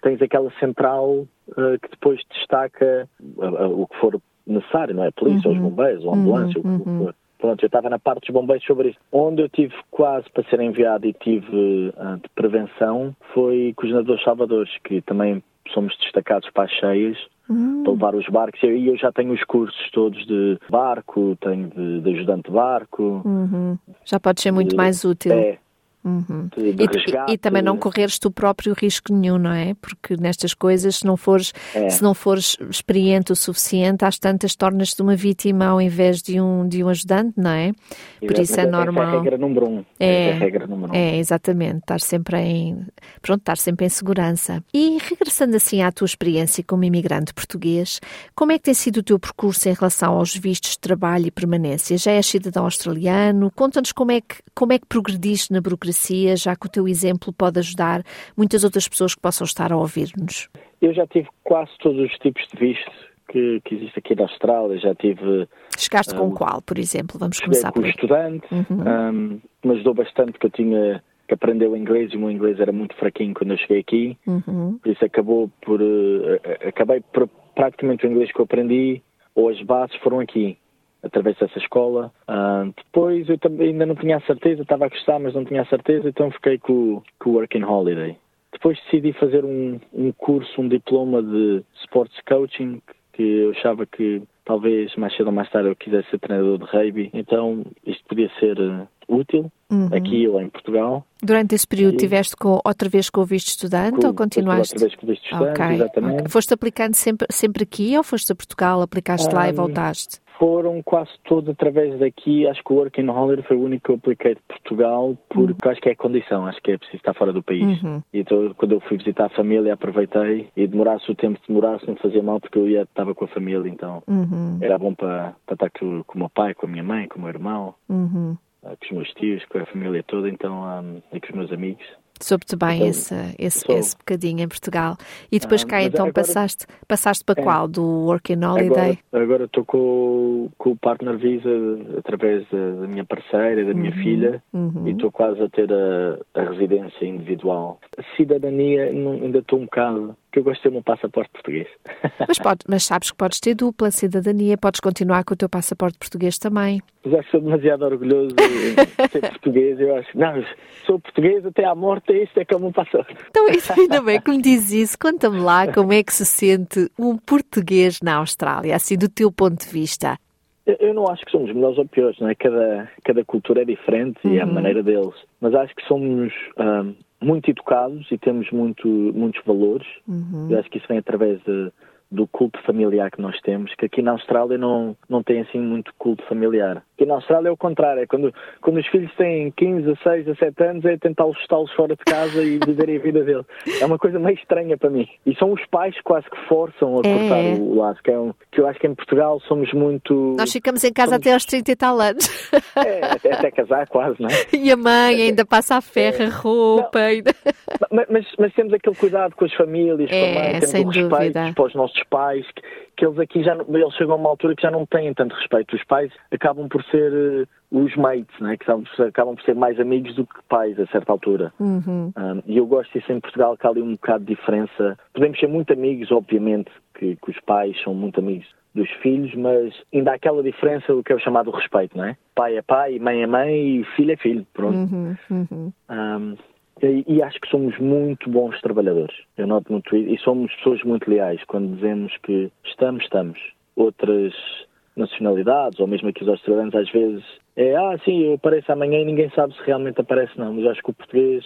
tens 0.02 0.20
aquela 0.20 0.50
central 0.58 1.28
uh, 1.50 1.78
que 1.80 1.90
depois 1.90 2.20
destaca 2.34 3.08
uh, 3.20 3.82
o 3.82 3.86
que 3.86 3.96
for 3.98 4.20
necessário, 4.44 4.94
não 4.94 5.04
é? 5.04 5.08
A 5.08 5.12
polícia, 5.12 5.48
uhum. 5.48 5.56
os 5.56 5.62
bombeiros, 5.62 6.04
a 6.04 6.10
ambulância, 6.10 6.60
uhum. 6.64 6.74
o 6.74 6.78
que 6.78 6.84
for. 7.04 7.14
Pronto, 7.42 7.60
eu 7.60 7.66
estava 7.66 7.90
na 7.90 7.98
parte 7.98 8.20
dos 8.20 8.40
bombeiros 8.40 8.64
sobre 8.64 8.90
isso. 8.90 8.98
Onde 9.10 9.42
eu 9.42 9.48
tive 9.48 9.74
quase 9.90 10.30
para 10.30 10.44
ser 10.44 10.60
enviado 10.60 11.08
e 11.08 11.12
tive 11.12 11.92
uh, 11.96 12.16
de 12.22 12.28
prevenção 12.36 13.16
foi 13.34 13.74
com 13.76 13.84
os 13.84 13.92
nadadores 13.92 14.22
salvadores, 14.22 14.70
que 14.84 15.00
também 15.02 15.42
somos 15.74 15.92
destacados 15.98 16.48
para 16.50 16.66
as 16.66 16.70
cheias, 16.70 17.18
uhum. 17.50 17.82
para 17.82 17.92
levar 17.94 18.14
os 18.14 18.28
barcos. 18.28 18.62
E 18.62 18.86
eu 18.86 18.96
já 18.96 19.10
tenho 19.10 19.32
os 19.32 19.42
cursos 19.42 19.90
todos 19.90 20.24
de 20.24 20.56
barco, 20.70 21.36
tenho 21.40 21.66
de, 21.68 22.00
de 22.02 22.10
ajudante 22.10 22.48
de 22.48 22.54
barco. 22.54 23.22
Uhum. 23.24 23.76
Já 24.04 24.20
pode 24.20 24.40
ser 24.40 24.52
muito 24.52 24.70
de, 24.70 24.76
mais 24.76 25.04
útil. 25.04 25.32
É, 25.32 25.58
Uhum. 26.04 26.48
E, 26.56 27.32
e, 27.32 27.38
também 27.38 27.62
não 27.62 27.76
correres 27.76 28.18
tu 28.18 28.28
próprio 28.28 28.74
risco 28.76 29.12
nenhum, 29.12 29.38
não 29.38 29.52
é? 29.52 29.74
Porque 29.80 30.16
nestas 30.16 30.52
coisas, 30.52 30.96
se 30.96 31.06
não 31.06 31.16
fores, 31.16 31.52
é. 31.72 31.88
se 31.90 32.02
não 32.02 32.12
fores 32.12 32.56
experiente 32.68 33.30
o 33.30 33.36
suficiente, 33.36 34.04
às 34.04 34.18
tantas 34.18 34.56
tornas-te 34.56 35.00
uma 35.00 35.14
vítima 35.14 35.66
ao 35.66 35.80
invés 35.80 36.20
de 36.20 36.40
um, 36.40 36.66
de 36.66 36.82
um 36.82 36.88
ajudante, 36.88 37.34
não 37.36 37.50
é? 37.50 37.72
Por 38.20 38.36
isso 38.36 38.58
é 38.58 38.66
normal. 38.66 39.04
É 39.04 39.06
a 39.06 39.20
regra 39.20 39.38
número 39.38 39.68
um. 39.68 39.84
É, 40.00 40.30
é 40.30 40.32
a 40.32 40.38
regra 40.38 40.66
número 40.66 40.92
um. 40.92 40.96
É, 40.96 41.16
exatamente. 41.18 41.78
Estar 41.78 42.00
sempre 42.00 42.36
em, 42.38 42.84
pronto, 43.20 43.40
estar 43.40 43.56
sempre 43.56 43.86
em 43.86 43.88
segurança. 43.88 44.62
E 44.74 44.98
regressando 45.08 45.54
assim 45.54 45.82
à 45.82 45.92
tua 45.92 46.06
experiência 46.06 46.64
como 46.66 46.82
imigrante 46.82 47.32
português, 47.32 48.00
como 48.34 48.50
é 48.50 48.58
que 48.58 48.64
tem 48.64 48.74
sido 48.74 48.98
o 48.98 49.02
teu 49.04 49.20
percurso 49.20 49.68
em 49.68 49.72
relação 49.72 50.14
aos 50.14 50.34
vistos 50.34 50.72
de 50.72 50.80
trabalho 50.80 51.28
e 51.28 51.30
permanência? 51.30 51.96
Já 51.96 52.10
és 52.10 52.26
cidadão 52.26 52.64
australiano? 52.64 53.52
Conta-nos 53.54 53.92
como 53.92 54.10
é 54.10 54.20
que, 54.20 54.36
como 54.52 54.72
é 54.72 54.80
que 54.80 54.86
progrediste 54.86 55.52
na 55.52 55.60
burocracia 55.60 55.91
democracia, 55.92 56.36
já 56.36 56.56
que 56.56 56.66
o 56.66 56.70
teu 56.70 56.88
exemplo 56.88 57.32
pode 57.32 57.58
ajudar 57.58 58.02
muitas 58.36 58.64
outras 58.64 58.88
pessoas 58.88 59.14
que 59.14 59.20
possam 59.20 59.44
estar 59.44 59.72
a 59.72 59.76
ouvir-nos? 59.76 60.48
Eu 60.80 60.92
já 60.92 61.06
tive 61.06 61.28
quase 61.44 61.70
todos 61.78 62.00
os 62.00 62.18
tipos 62.18 62.42
de 62.52 62.58
visto 62.58 62.90
que, 63.28 63.60
que 63.64 63.74
existe 63.76 63.98
aqui 63.98 64.14
na 64.14 64.22
Austrália, 64.22 64.78
já 64.78 64.94
tive... 64.94 65.48
Chegaste 65.78 66.14
um, 66.14 66.18
com 66.18 66.32
qual, 66.32 66.60
por 66.62 66.78
exemplo? 66.78 67.18
Vamos 67.18 67.38
começar 67.38 67.70
por 67.70 67.84
aí. 67.84 67.90
estudante, 67.90 68.46
uhum. 68.50 68.64
um, 68.70 69.40
me 69.64 69.74
ajudou 69.74 69.94
bastante 69.94 70.32
porque 70.32 70.46
eu 70.46 70.50
tinha 70.50 71.02
que 71.28 71.34
aprender 71.34 71.68
o 71.68 71.76
inglês 71.76 72.12
e 72.12 72.16
o 72.16 72.20
meu 72.20 72.30
inglês 72.30 72.58
era 72.58 72.72
muito 72.72 72.96
fraquinho 72.96 73.32
quando 73.32 73.52
eu 73.52 73.58
cheguei 73.58 73.78
aqui, 73.78 74.18
uhum. 74.26 74.78
por 74.82 74.90
isso 74.90 75.04
acabou 75.04 75.50
por... 75.64 75.80
Uh, 75.80 76.40
acabei 76.66 77.00
por 77.12 77.28
praticamente 77.54 78.06
o 78.06 78.10
inglês 78.10 78.32
que 78.32 78.40
eu 78.40 78.44
aprendi, 78.44 79.02
ou 79.34 79.48
as 79.48 79.60
bases 79.62 79.94
foram 79.96 80.20
aqui 80.20 80.58
através 81.02 81.36
dessa 81.38 81.58
escola. 81.58 82.12
Uh, 82.28 82.72
depois 82.76 83.28
eu 83.28 83.38
também 83.38 83.68
ainda 83.68 83.86
não 83.86 83.94
tinha 83.94 84.16
a 84.16 84.20
certeza, 84.20 84.62
estava 84.62 84.86
a 84.86 84.88
gostar, 84.88 85.18
mas 85.18 85.34
não 85.34 85.44
tinha 85.44 85.62
a 85.62 85.66
certeza, 85.66 86.08
então 86.08 86.30
fiquei 86.30 86.58
com, 86.58 87.02
com 87.18 87.30
o 87.30 87.32
Working 87.34 87.64
Holiday. 87.64 88.16
Depois 88.52 88.78
decidi 88.84 89.12
fazer 89.14 89.44
um, 89.44 89.80
um 89.92 90.12
curso, 90.12 90.60
um 90.60 90.68
diploma 90.68 91.22
de 91.22 91.64
Sports 91.82 92.18
Coaching, 92.26 92.82
que 93.12 93.22
eu 93.22 93.50
achava 93.50 93.86
que 93.86 94.22
talvez 94.44 94.94
mais 94.96 95.14
cedo 95.16 95.28
ou 95.28 95.32
mais 95.32 95.50
tarde 95.50 95.68
eu 95.68 95.76
quisesse 95.76 96.10
ser 96.10 96.18
treinador 96.18 96.58
de 96.58 96.64
rugby, 96.64 97.10
então 97.14 97.64
isto 97.86 98.04
podia 98.06 98.30
ser 98.38 98.58
uh, 98.58 98.86
útil 99.08 99.50
uhum. 99.70 99.88
aqui 99.92 100.26
ou 100.28 100.40
em 100.40 100.48
Portugal. 100.48 101.04
Durante 101.22 101.54
esse 101.54 101.66
período 101.66 101.94
e... 101.94 101.98
tiveste 101.98 102.36
com, 102.36 102.60
outra 102.64 102.88
vez 102.88 103.08
com 103.10 103.20
o 103.20 103.24
visto 103.24 103.48
estudante 103.48 104.00
com, 104.00 104.06
ou 104.06 104.14
continuaste? 104.14 104.74
Outra 104.74 104.88
vez 104.88 104.98
com 104.98 105.06
o 105.06 105.10
visto 105.10 105.24
estudante, 105.24 105.60
okay. 105.60 105.74
exatamente. 105.74 106.14
Okay. 106.14 106.28
Foste 106.28 106.54
aplicando 106.54 106.94
sempre, 106.94 107.26
sempre 107.30 107.62
aqui 107.62 107.96
ou 107.96 108.02
foste 108.02 108.32
a 108.32 108.34
Portugal, 108.34 108.82
aplicaste 108.82 109.32
um, 109.32 109.36
lá 109.36 109.48
e 109.48 109.52
voltaste? 109.52 110.22
foram 110.42 110.82
quase 110.82 111.12
todos 111.24 111.48
através 111.50 111.96
daqui. 112.00 112.48
Acho 112.48 112.64
que 112.64 112.72
o 112.72 112.76
Working 112.76 113.08
Holiday 113.08 113.44
foi 113.46 113.56
o 113.56 113.62
único 113.62 113.84
que 113.84 113.90
eu 113.92 113.94
apliquei 113.94 114.34
de 114.34 114.40
Portugal, 114.48 115.16
porque 115.28 115.66
uhum. 115.66 115.70
acho 115.70 115.80
que 115.80 115.88
é 115.88 115.94
condição, 115.94 116.46
acho 116.46 116.60
que 116.60 116.72
é 116.72 116.78
preciso 116.78 116.96
estar 116.96 117.14
fora 117.14 117.32
do 117.32 117.44
país. 117.44 117.80
Uhum. 117.80 118.02
Então, 118.12 118.52
quando 118.56 118.72
eu 118.72 118.80
fui 118.80 118.96
visitar 118.96 119.26
a 119.26 119.36
família, 119.36 119.74
aproveitei 119.74 120.48
e 120.56 120.66
demorasse 120.66 121.08
o 121.08 121.14
tempo 121.14 121.38
que 121.40 121.46
demorasse, 121.46 121.86
não 121.86 121.94
fazia 121.94 122.22
mal, 122.22 122.40
porque 122.40 122.58
eu 122.58 122.68
ia, 122.68 122.82
estava 122.82 123.14
com 123.14 123.24
a 123.24 123.28
família, 123.28 123.68
então 123.68 124.02
uhum. 124.08 124.58
era 124.60 124.76
bom 124.78 124.92
para, 124.92 125.36
para 125.46 125.54
estar 125.54 125.70
com, 125.70 126.02
com 126.02 126.14
o 126.16 126.18
meu 126.18 126.28
pai, 126.28 126.54
com 126.54 126.66
a 126.66 126.68
minha 126.68 126.82
mãe, 126.82 127.06
com 127.06 127.20
o 127.20 127.22
meu 127.22 127.30
irmão, 127.30 127.74
uhum. 127.88 128.36
Com 128.62 128.84
os 128.84 128.90
meus 128.90 129.08
tios, 129.14 129.44
com 129.46 129.58
a 129.58 129.66
família 129.66 130.02
toda, 130.02 130.28
então, 130.28 130.62
um, 130.62 131.02
e 131.12 131.20
com 131.20 131.28
os 131.28 131.34
meus 131.34 131.52
amigos. 131.52 131.84
Soube-te 132.20 132.54
bem 132.54 132.76
então, 132.76 132.88
esse, 132.88 133.14
esse, 133.36 133.72
esse 133.72 133.96
bocadinho 133.96 134.40
em 134.42 134.48
Portugal. 134.48 134.96
E 135.30 135.40
depois 135.40 135.64
ah, 135.64 135.66
cá 135.66 135.82
então 135.82 136.06
agora, 136.06 136.12
passaste, 136.12 136.66
passaste 136.86 137.24
para 137.24 137.40
é, 137.40 137.44
qual? 137.44 137.66
Do 137.66 137.82
Working 137.82 138.44
Holiday? 138.44 138.98
Agora 139.12 139.44
estou 139.44 139.64
com, 139.64 140.48
com 140.56 140.70
o 140.70 140.76
Partner 140.76 141.18
Visa 141.18 141.50
através 141.98 142.46
da, 142.48 142.86
minha 142.86 143.04
parceira, 143.04 143.64
da 143.64 143.74
minha 143.74 143.90
uhum, 143.90 144.02
filha, 144.02 144.42
uhum. 144.52 144.86
e 144.86 144.92
estou 144.92 145.10
quase 145.10 145.42
a 145.42 145.48
ter 145.48 145.68
a, 145.72 146.18
a 146.34 146.50
residência 146.50 147.04
individual. 147.04 147.80
A 147.98 148.16
cidadania 148.16 148.84
ainda 148.84 149.38
estou 149.38 149.58
um 149.58 149.64
bocado 149.64 150.16
que 150.32 150.38
eu 150.38 150.42
gosto 150.42 150.62
de 150.62 150.70
ter 150.70 150.76
um 150.76 150.82
passaporte 150.82 151.30
português. 151.30 151.68
Mas, 152.26 152.38
pode, 152.38 152.60
mas 152.66 152.84
sabes 152.84 153.10
que 153.10 153.16
podes 153.16 153.40
ter 153.40 153.54
dupla 153.54 153.90
cidadania, 153.90 154.56
podes 154.56 154.80
continuar 154.80 155.24
com 155.24 155.34
o 155.34 155.36
teu 155.36 155.48
passaporte 155.48 155.98
português 155.98 156.38
também. 156.38 156.80
Já 157.04 157.18
acho 157.18 157.24
que 157.26 157.30
sou 157.32 157.40
demasiado 157.40 157.84
orgulhoso 157.84 158.34
de 158.34 158.74
ser 159.10 159.20
português. 159.20 159.78
Eu 159.78 159.96
acho, 159.96 160.16
não, 160.16 160.44
sou 160.86 161.00
português 161.00 161.44
até 161.44 161.64
à 161.64 161.74
morte, 161.74 162.12
isto 162.12 162.38
é 162.38 162.44
que 162.44 162.54
é 162.54 162.56
o 162.56 162.60
meu 162.60 162.72
passaporte. 162.72 163.16
Então, 163.28 163.46
ainda 163.78 164.00
bem 164.00 164.20
que 164.20 164.30
me 164.30 164.40
dizes 164.40 164.72
isso. 164.72 164.98
Conta-me 164.98 165.40
lá 165.40 165.70
como 165.72 165.92
é 165.92 166.02
que 166.02 166.12
se 166.12 166.24
sente 166.24 166.88
um 166.98 167.16
português 167.18 168.00
na 168.02 168.16
Austrália, 168.16 168.76
assim, 168.76 168.96
do 168.96 169.08
teu 169.08 169.30
ponto 169.30 169.66
de 169.66 169.70
vista. 169.70 170.16
Eu 170.64 170.94
não 170.94 171.08
acho 171.08 171.24
que 171.24 171.32
somos 171.32 171.52
melhores 171.52 171.76
ou 171.76 171.86
piores, 171.86 172.18
não 172.20 172.28
é? 172.28 172.34
Cada, 172.36 172.88
cada 173.04 173.24
cultura 173.24 173.62
é 173.62 173.64
diferente 173.64 174.20
e 174.24 174.38
é 174.38 174.42
a 174.42 174.46
uhum. 174.46 174.52
maneira 174.52 174.82
deles. 174.82 175.14
Mas 175.40 175.54
acho 175.54 175.74
que 175.74 175.84
somos 175.88 176.32
um, 176.56 176.94
muito 177.22 177.50
educados 177.50 178.10
e 178.10 178.18
temos 178.18 178.50
muito, 178.50 178.86
muitos 178.88 179.42
valores. 179.44 179.86
Uhum. 180.06 180.48
Eu 180.50 180.58
acho 180.58 180.70
que 180.70 180.78
isso 180.78 180.88
vem 180.88 180.98
através 180.98 181.40
de, 181.42 181.72
do 182.12 182.26
culto 182.26 182.60
familiar 182.62 183.10
que 183.10 183.20
nós 183.20 183.40
temos, 183.40 183.74
que 183.74 183.86
aqui 183.86 184.02
na 184.02 184.12
Austrália 184.12 184.58
não, 184.58 184.96
não 185.08 185.22
tem 185.22 185.40
assim 185.40 185.58
muito 185.58 185.92
culto 185.98 186.22
familiar. 186.28 186.82
Aqui 186.94 187.06
na 187.06 187.14
Austrália 187.14 187.48
é 187.48 187.52
o 187.52 187.56
contrário, 187.56 188.02
é 188.02 188.06
quando, 188.06 188.32
quando 188.60 188.78
os 188.78 188.86
filhos 188.88 189.12
têm 189.16 189.50
15, 189.52 189.82
16, 189.82 190.26
17 190.26 190.62
anos 190.64 190.84
é 190.84 190.96
tentar 190.98 191.24
los 191.24 191.38
fora 191.74 191.96
de 191.96 192.04
casa 192.04 192.42
e 192.42 192.58
viverem 192.64 192.96
a 192.96 193.00
vida 193.00 193.24
deles. 193.24 193.46
É 193.80 193.86
uma 193.86 193.98
coisa 193.98 194.18
meio 194.18 194.36
estranha 194.36 194.76
para 194.76 194.90
mim. 194.90 195.08
E 195.24 195.34
são 195.36 195.52
os 195.52 195.64
pais 195.66 195.94
quase 196.02 196.28
que 196.28 196.36
forçam 196.48 196.96
a 196.96 197.00
é. 197.00 197.02
cortar 197.02 197.60
o 197.60 197.74
laço, 197.76 198.02
que, 198.02 198.10
é 198.10 198.18
um, 198.18 198.32
que 198.50 198.60
eu 198.60 198.66
acho 198.66 198.78
que 198.78 198.86
em 198.86 198.94
Portugal 198.94 199.40
somos 199.48 199.72
muito... 199.72 200.34
Nós 200.36 200.52
ficamos 200.52 200.84
em 200.84 200.92
casa 200.92 201.12
somos... 201.12 201.26
até 201.26 201.32
aos 201.32 201.44
30 201.44 201.72
e 201.72 201.76
tal 201.76 202.00
anos. 202.00 202.52
É, 202.76 203.04
até, 203.04 203.32
até 203.32 203.50
casar 203.50 203.88
quase, 203.88 204.20
não 204.20 204.28
é? 204.28 204.32
E 204.52 204.70
a 204.70 204.76
mãe 204.76 205.22
ainda 205.22 205.44
passa 205.44 205.76
a 205.76 205.80
ferro, 205.80 206.24
a 206.24 206.28
roupa... 206.28 206.98
Ainda... 206.98 207.32
Mas, 207.90 208.06
mas, 208.08 208.26
mas, 208.38 208.54
temos 208.54 208.72
aquele 208.72 208.96
cuidado 208.96 209.34
com 209.34 209.44
as 209.44 209.52
famílias, 209.54 210.10
é, 210.10 210.32
com 210.32 210.38
a 210.38 210.42
mãe, 210.42 210.60
temos 210.60 210.72
o 210.72 211.00
respeito 211.00 211.10
dúvida. 211.10 211.52
para 211.54 211.64
os 211.64 211.74
nossos 211.74 212.01
pais, 212.04 212.46
que, 212.52 212.62
que, 212.96 213.06
eles 213.06 213.18
aqui 213.18 213.42
já 213.42 213.54
eles 213.54 213.94
chegam 213.94 214.14
a 214.14 214.18
uma 214.18 214.30
altura 214.30 214.54
que 214.54 214.62
já 214.62 214.70
não 214.70 214.86
têm 214.86 215.12
tanto 215.14 215.34
respeito. 215.34 215.76
Os 215.76 215.84
pais 215.84 216.12
acabam 216.30 216.68
por 216.68 216.82
ser 216.84 217.12
uh, 217.12 217.48
os 217.70 217.94
mates, 217.96 218.38
né? 218.40 218.56
que 218.56 218.64
são, 218.64 218.82
acabam 219.06 219.34
por 219.34 219.44
ser 219.44 219.54
mais 219.54 219.78
amigos 219.80 220.14
do 220.14 220.26
que 220.26 220.42
pais 220.48 220.78
a 220.78 220.86
certa 220.86 221.12
altura. 221.12 221.52
Uhum. 221.58 222.12
Um, 222.16 222.42
e 222.46 222.56
eu 222.56 222.66
gosto 222.66 222.92
disso 222.92 223.12
em 223.12 223.20
Portugal, 223.20 223.56
que 223.56 223.66
há 223.66 223.70
ali 223.70 223.82
um 223.82 223.92
bocado 223.92 224.24
de 224.24 224.34
diferença. 224.34 224.98
Podemos 225.12 225.38
ser 225.38 225.48
muito 225.48 225.72
amigos, 225.72 226.10
obviamente, 226.10 226.70
que, 226.94 227.16
que 227.16 227.30
os 227.30 227.40
pais 227.40 227.80
são 227.82 227.94
muito 227.94 228.20
amigos 228.20 228.46
dos 228.74 228.90
filhos, 229.02 229.34
mas 229.34 229.74
ainda 229.92 230.12
há 230.12 230.14
aquela 230.14 230.42
diferença, 230.42 230.94
o 230.94 231.02
que 231.02 231.12
é 231.12 231.14
o 231.14 231.18
chamado 231.18 231.50
respeito, 231.50 231.96
não 231.96 232.04
é? 232.04 232.16
Pai 232.34 232.56
é 232.56 232.62
pai, 232.62 232.98
mãe 232.98 233.22
é 233.22 233.26
mãe 233.26 233.80
e 233.80 233.84
filho 233.96 234.12
é 234.12 234.16
filho, 234.16 234.46
pronto. 234.54 234.76
Uhum, 234.76 235.16
uhum. 235.30 235.72
Um, 235.90 236.36
e, 236.82 237.04
e, 237.06 237.22
acho 237.22 237.40
que 237.40 237.48
somos 237.48 237.78
muito 237.78 238.28
bons 238.28 238.60
trabalhadores. 238.60 239.14
Eu 239.36 239.46
noto 239.46 239.70
muito 239.70 239.94
isso. 239.96 240.14
E 240.14 240.18
somos 240.18 240.54
pessoas 240.56 240.82
muito 240.82 241.08
leais. 241.08 241.40
Quando 241.46 241.74
dizemos 241.76 242.16
que 242.22 242.50
estamos, 242.64 243.04
estamos. 243.04 243.38
Outras 243.76 244.32
nacionalidades, 244.96 245.80
ou 245.80 245.86
mesmo 245.86 246.08
aqui 246.08 246.22
os 246.22 246.28
australianos, 246.28 246.74
às 246.74 246.90
vezes 246.90 247.24
é, 247.56 247.76
ah, 247.76 247.98
sim, 248.04 248.24
eu 248.24 248.34
apareço 248.34 248.72
amanhã 248.72 249.00
e 249.00 249.04
ninguém 249.04 249.30
sabe 249.30 249.54
se 249.54 249.62
realmente 249.64 250.00
aparece, 250.00 250.38
não. 250.38 250.54
Mas 250.54 250.66
acho 250.66 250.82
que 250.82 250.90
o 250.90 250.94
português, 250.94 251.44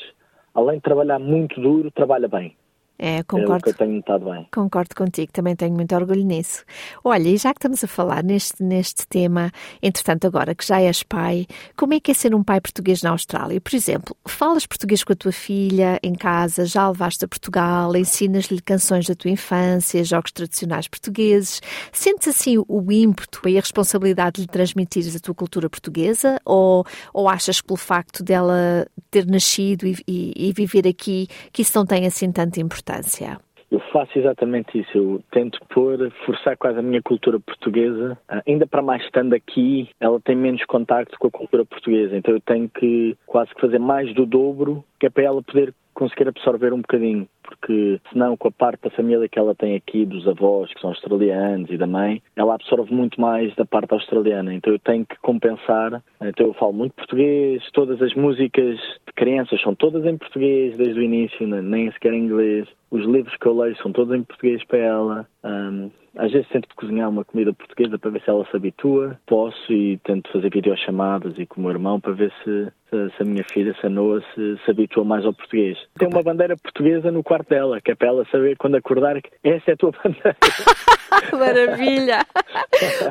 além 0.55 0.77
de 0.77 0.83
trabalhar 0.83 1.19
muito 1.19 1.61
duro, 1.61 1.91
trabalha 1.91 2.29
bem. 2.29 2.57
É, 2.99 3.23
concordo. 3.23 3.53
É 3.53 3.57
o 3.57 3.63
que 3.63 3.69
eu 3.71 3.75
tenho 3.75 3.93
notado 3.93 4.25
bem. 4.31 4.49
Concordo 4.53 4.95
contigo, 4.95 5.33
também 5.33 5.55
tenho 5.55 5.75
muito 5.75 5.95
orgulho 5.95 6.25
nisso. 6.25 6.65
Olha, 7.05 7.29
e 7.29 7.37
já 7.37 7.53
que 7.53 7.59
estamos 7.59 7.85
a 7.85 7.87
falar 7.87 8.25
neste, 8.25 8.63
neste 8.63 9.07
tema, 9.07 9.53
entretanto, 9.83 10.27
agora 10.27 10.55
que 10.55 10.67
já 10.67 10.81
és 10.81 11.03
pai, 11.03 11.47
como 11.77 11.95
é 11.95 12.01
que 12.01 12.11
é 12.11 12.15
ser 12.15 12.35
um 12.35 12.43
pai 12.43 12.61
português 12.61 13.03
na 13.03 13.11
Austrália? 13.11 13.61
Por 13.61 13.75
exemplo, 13.75 14.17
falas 14.27 14.67
português 14.67 15.05
com 15.05 15.13
a 15.13 15.17
tua 15.17 15.33
filha 15.33 15.99
em 16.03 16.15
casa, 16.15 16.65
já 16.65 16.83
a 16.83 16.89
levaste 16.89 17.25
a 17.25 17.29
Portugal, 17.29 17.95
ensinas-lhe 17.97 18.61
canções 18.61 19.07
da 19.07 19.15
tua 19.15 19.31
infância, 19.31 20.03
jogos 20.03 20.33
tradicionais 20.33 20.89
portugueses. 20.89 21.61
Sentes 21.93 22.29
assim 22.29 22.57
o 22.67 22.91
ímpeto 22.91 23.47
e 23.49 23.59
a 23.59 23.61
responsabilidade 23.61 24.37
de 24.37 24.41
lhe 24.43 24.47
transmitires 24.47 25.15
a 25.15 25.21
tua 25.21 25.35
cultura 25.35 25.69
portuguesa 25.69 26.41
ou, 26.45 26.85
ou 27.13 27.29
achas 27.29 27.61
que 27.61 27.67
pelo 27.67 27.77
facto 27.77 28.23
dela 28.23 28.87
ter 29.11 29.27
nascido 29.27 29.87
e, 29.87 29.97
e, 30.07 30.49
e 30.49 30.53
viver 30.53 30.87
aqui 30.89 31.29
que 31.53 31.63
isso 31.63 31.73
não 31.77 31.85
tem 31.85 32.07
assim 32.07 32.33
tanta 32.33 32.61
importância? 32.61 32.86
Importância? 32.87 33.41
Eu 33.69 33.81
faço 33.93 34.17
exatamente 34.17 34.79
isso. 34.79 34.97
Eu 34.97 35.25
tento 35.33 35.59
pôr, 35.69 36.11
forçar 36.25 36.57
quase 36.57 36.79
a 36.79 36.83
minha 36.83 37.03
cultura 37.03 37.41
portuguesa. 37.41 38.17
Ah, 38.29 38.41
ainda 38.47 38.65
para 38.67 38.81
mais 38.81 39.03
estando 39.03 39.35
aqui, 39.35 39.89
ela 39.99 40.21
tem 40.21 40.37
menos 40.37 40.65
contacto 40.67 41.19
com 41.19 41.27
a 41.27 41.31
cultura 41.33 41.65
portuguesa. 41.65 42.17
Então 42.17 42.33
eu 42.33 42.41
tenho 42.41 42.69
que 42.69 43.17
quase 43.27 43.53
que 43.53 43.61
fazer 43.61 43.81
mais 43.81 44.15
do 44.15 44.25
dobro, 44.25 44.85
que 45.01 45.07
é 45.07 45.11
para 45.11 45.25
ela 45.25 45.43
poder 45.43 45.75
conseguir 45.93 46.29
absorver 46.29 46.73
um 46.73 46.83
bocadinho, 46.83 47.27
porque 47.47 48.01
senão 48.13 48.37
com 48.37 48.49
a 48.49 48.53
parte 48.53 48.83
da 48.83 48.91
família 48.91 49.29
que 49.29 49.39
ela 49.39 49.55
tem 49.55 49.77
aqui, 49.77 50.05
dos 50.05 50.27
avós 50.27 50.73
que 50.75 50.81
são 50.81 50.91
australianos 50.91 51.71
e 51.71 51.77
da 51.77 51.87
mãe, 51.87 52.21
ela 52.35 52.55
absorve 52.55 52.93
muito 52.93 53.21
mais 53.21 53.55
da 53.55 53.65
parte 53.65 53.93
australiana, 53.93 54.53
então 54.53 54.73
eu 54.73 54.79
tenho 54.79 55.07
que 55.07 55.17
compensar, 55.21 56.03
então 56.21 56.47
eu 56.47 56.55
falo 56.55 56.73
muito 56.73 56.95
português, 56.95 57.63
todas 57.73 58.03
as 58.03 58.15
músicas 58.15 58.77
de 59.07 59.13
crianças 59.15 59.61
são 59.63 59.75
todas 59.75 60.05
em 60.05 60.17
português 60.17 60.77
desde 60.77 60.99
o 60.99 61.03
início, 61.03 61.47
nem 61.47 61.91
sequer 61.93 62.13
em 62.13 62.25
inglês, 62.25 62.67
os 62.91 63.05
livros 63.05 63.37
que 63.37 63.47
eu 63.47 63.59
leio 63.59 63.77
são 63.79 63.93
todos 63.93 64.15
em 64.15 64.23
português 64.23 64.65
para 64.65 64.79
ela, 64.79 65.29
um, 65.45 65.91
às 66.17 66.33
vezes 66.33 66.49
tento 66.49 66.69
cozinhar 66.75 67.11
uma 67.11 67.25
comida 67.25 67.53
portuguesa 67.53 67.99
para 67.99 68.11
ver 68.11 68.23
se 68.23 68.31
ela 68.31 68.47
se 68.47 68.57
habitua. 68.57 69.19
Posso 69.27 69.73
e 69.73 69.99
tento 69.99 70.33
fazer 70.33 70.51
videochamadas 70.51 71.39
e 71.39 71.47
com 71.47 71.61
o 71.61 71.65
meu 71.65 71.73
irmão 71.73 72.01
para 72.01 72.13
ver 72.13 72.33
se, 72.43 72.73
se, 72.91 73.23
a 73.23 73.25
minha 73.25 73.45
filha, 73.45 73.75
se 73.79 73.87
a 73.87 73.91
Noa, 73.91 74.23
se, 74.35 74.57
se 74.65 74.71
habitua 74.71 75.05
mais 75.05 75.25
ao 75.25 75.35
português. 75.35 75.79
Tem 75.99 76.09
uma 76.09 76.23
bandeira 76.23 76.57
portuguesa 76.57 77.11
no 77.11 77.23
quarto 77.37 77.49
dela, 77.49 77.81
que 77.81 77.91
é 77.91 77.95
para 77.95 78.09
ela 78.09 78.27
saber 78.31 78.57
quando 78.57 78.77
acordar 78.77 79.21
que 79.21 79.31
essa 79.45 79.71
é 79.71 79.75
a 79.75 79.77
tua 79.77 79.93
bandeira. 80.03 80.37
Maravilha! 81.33 82.19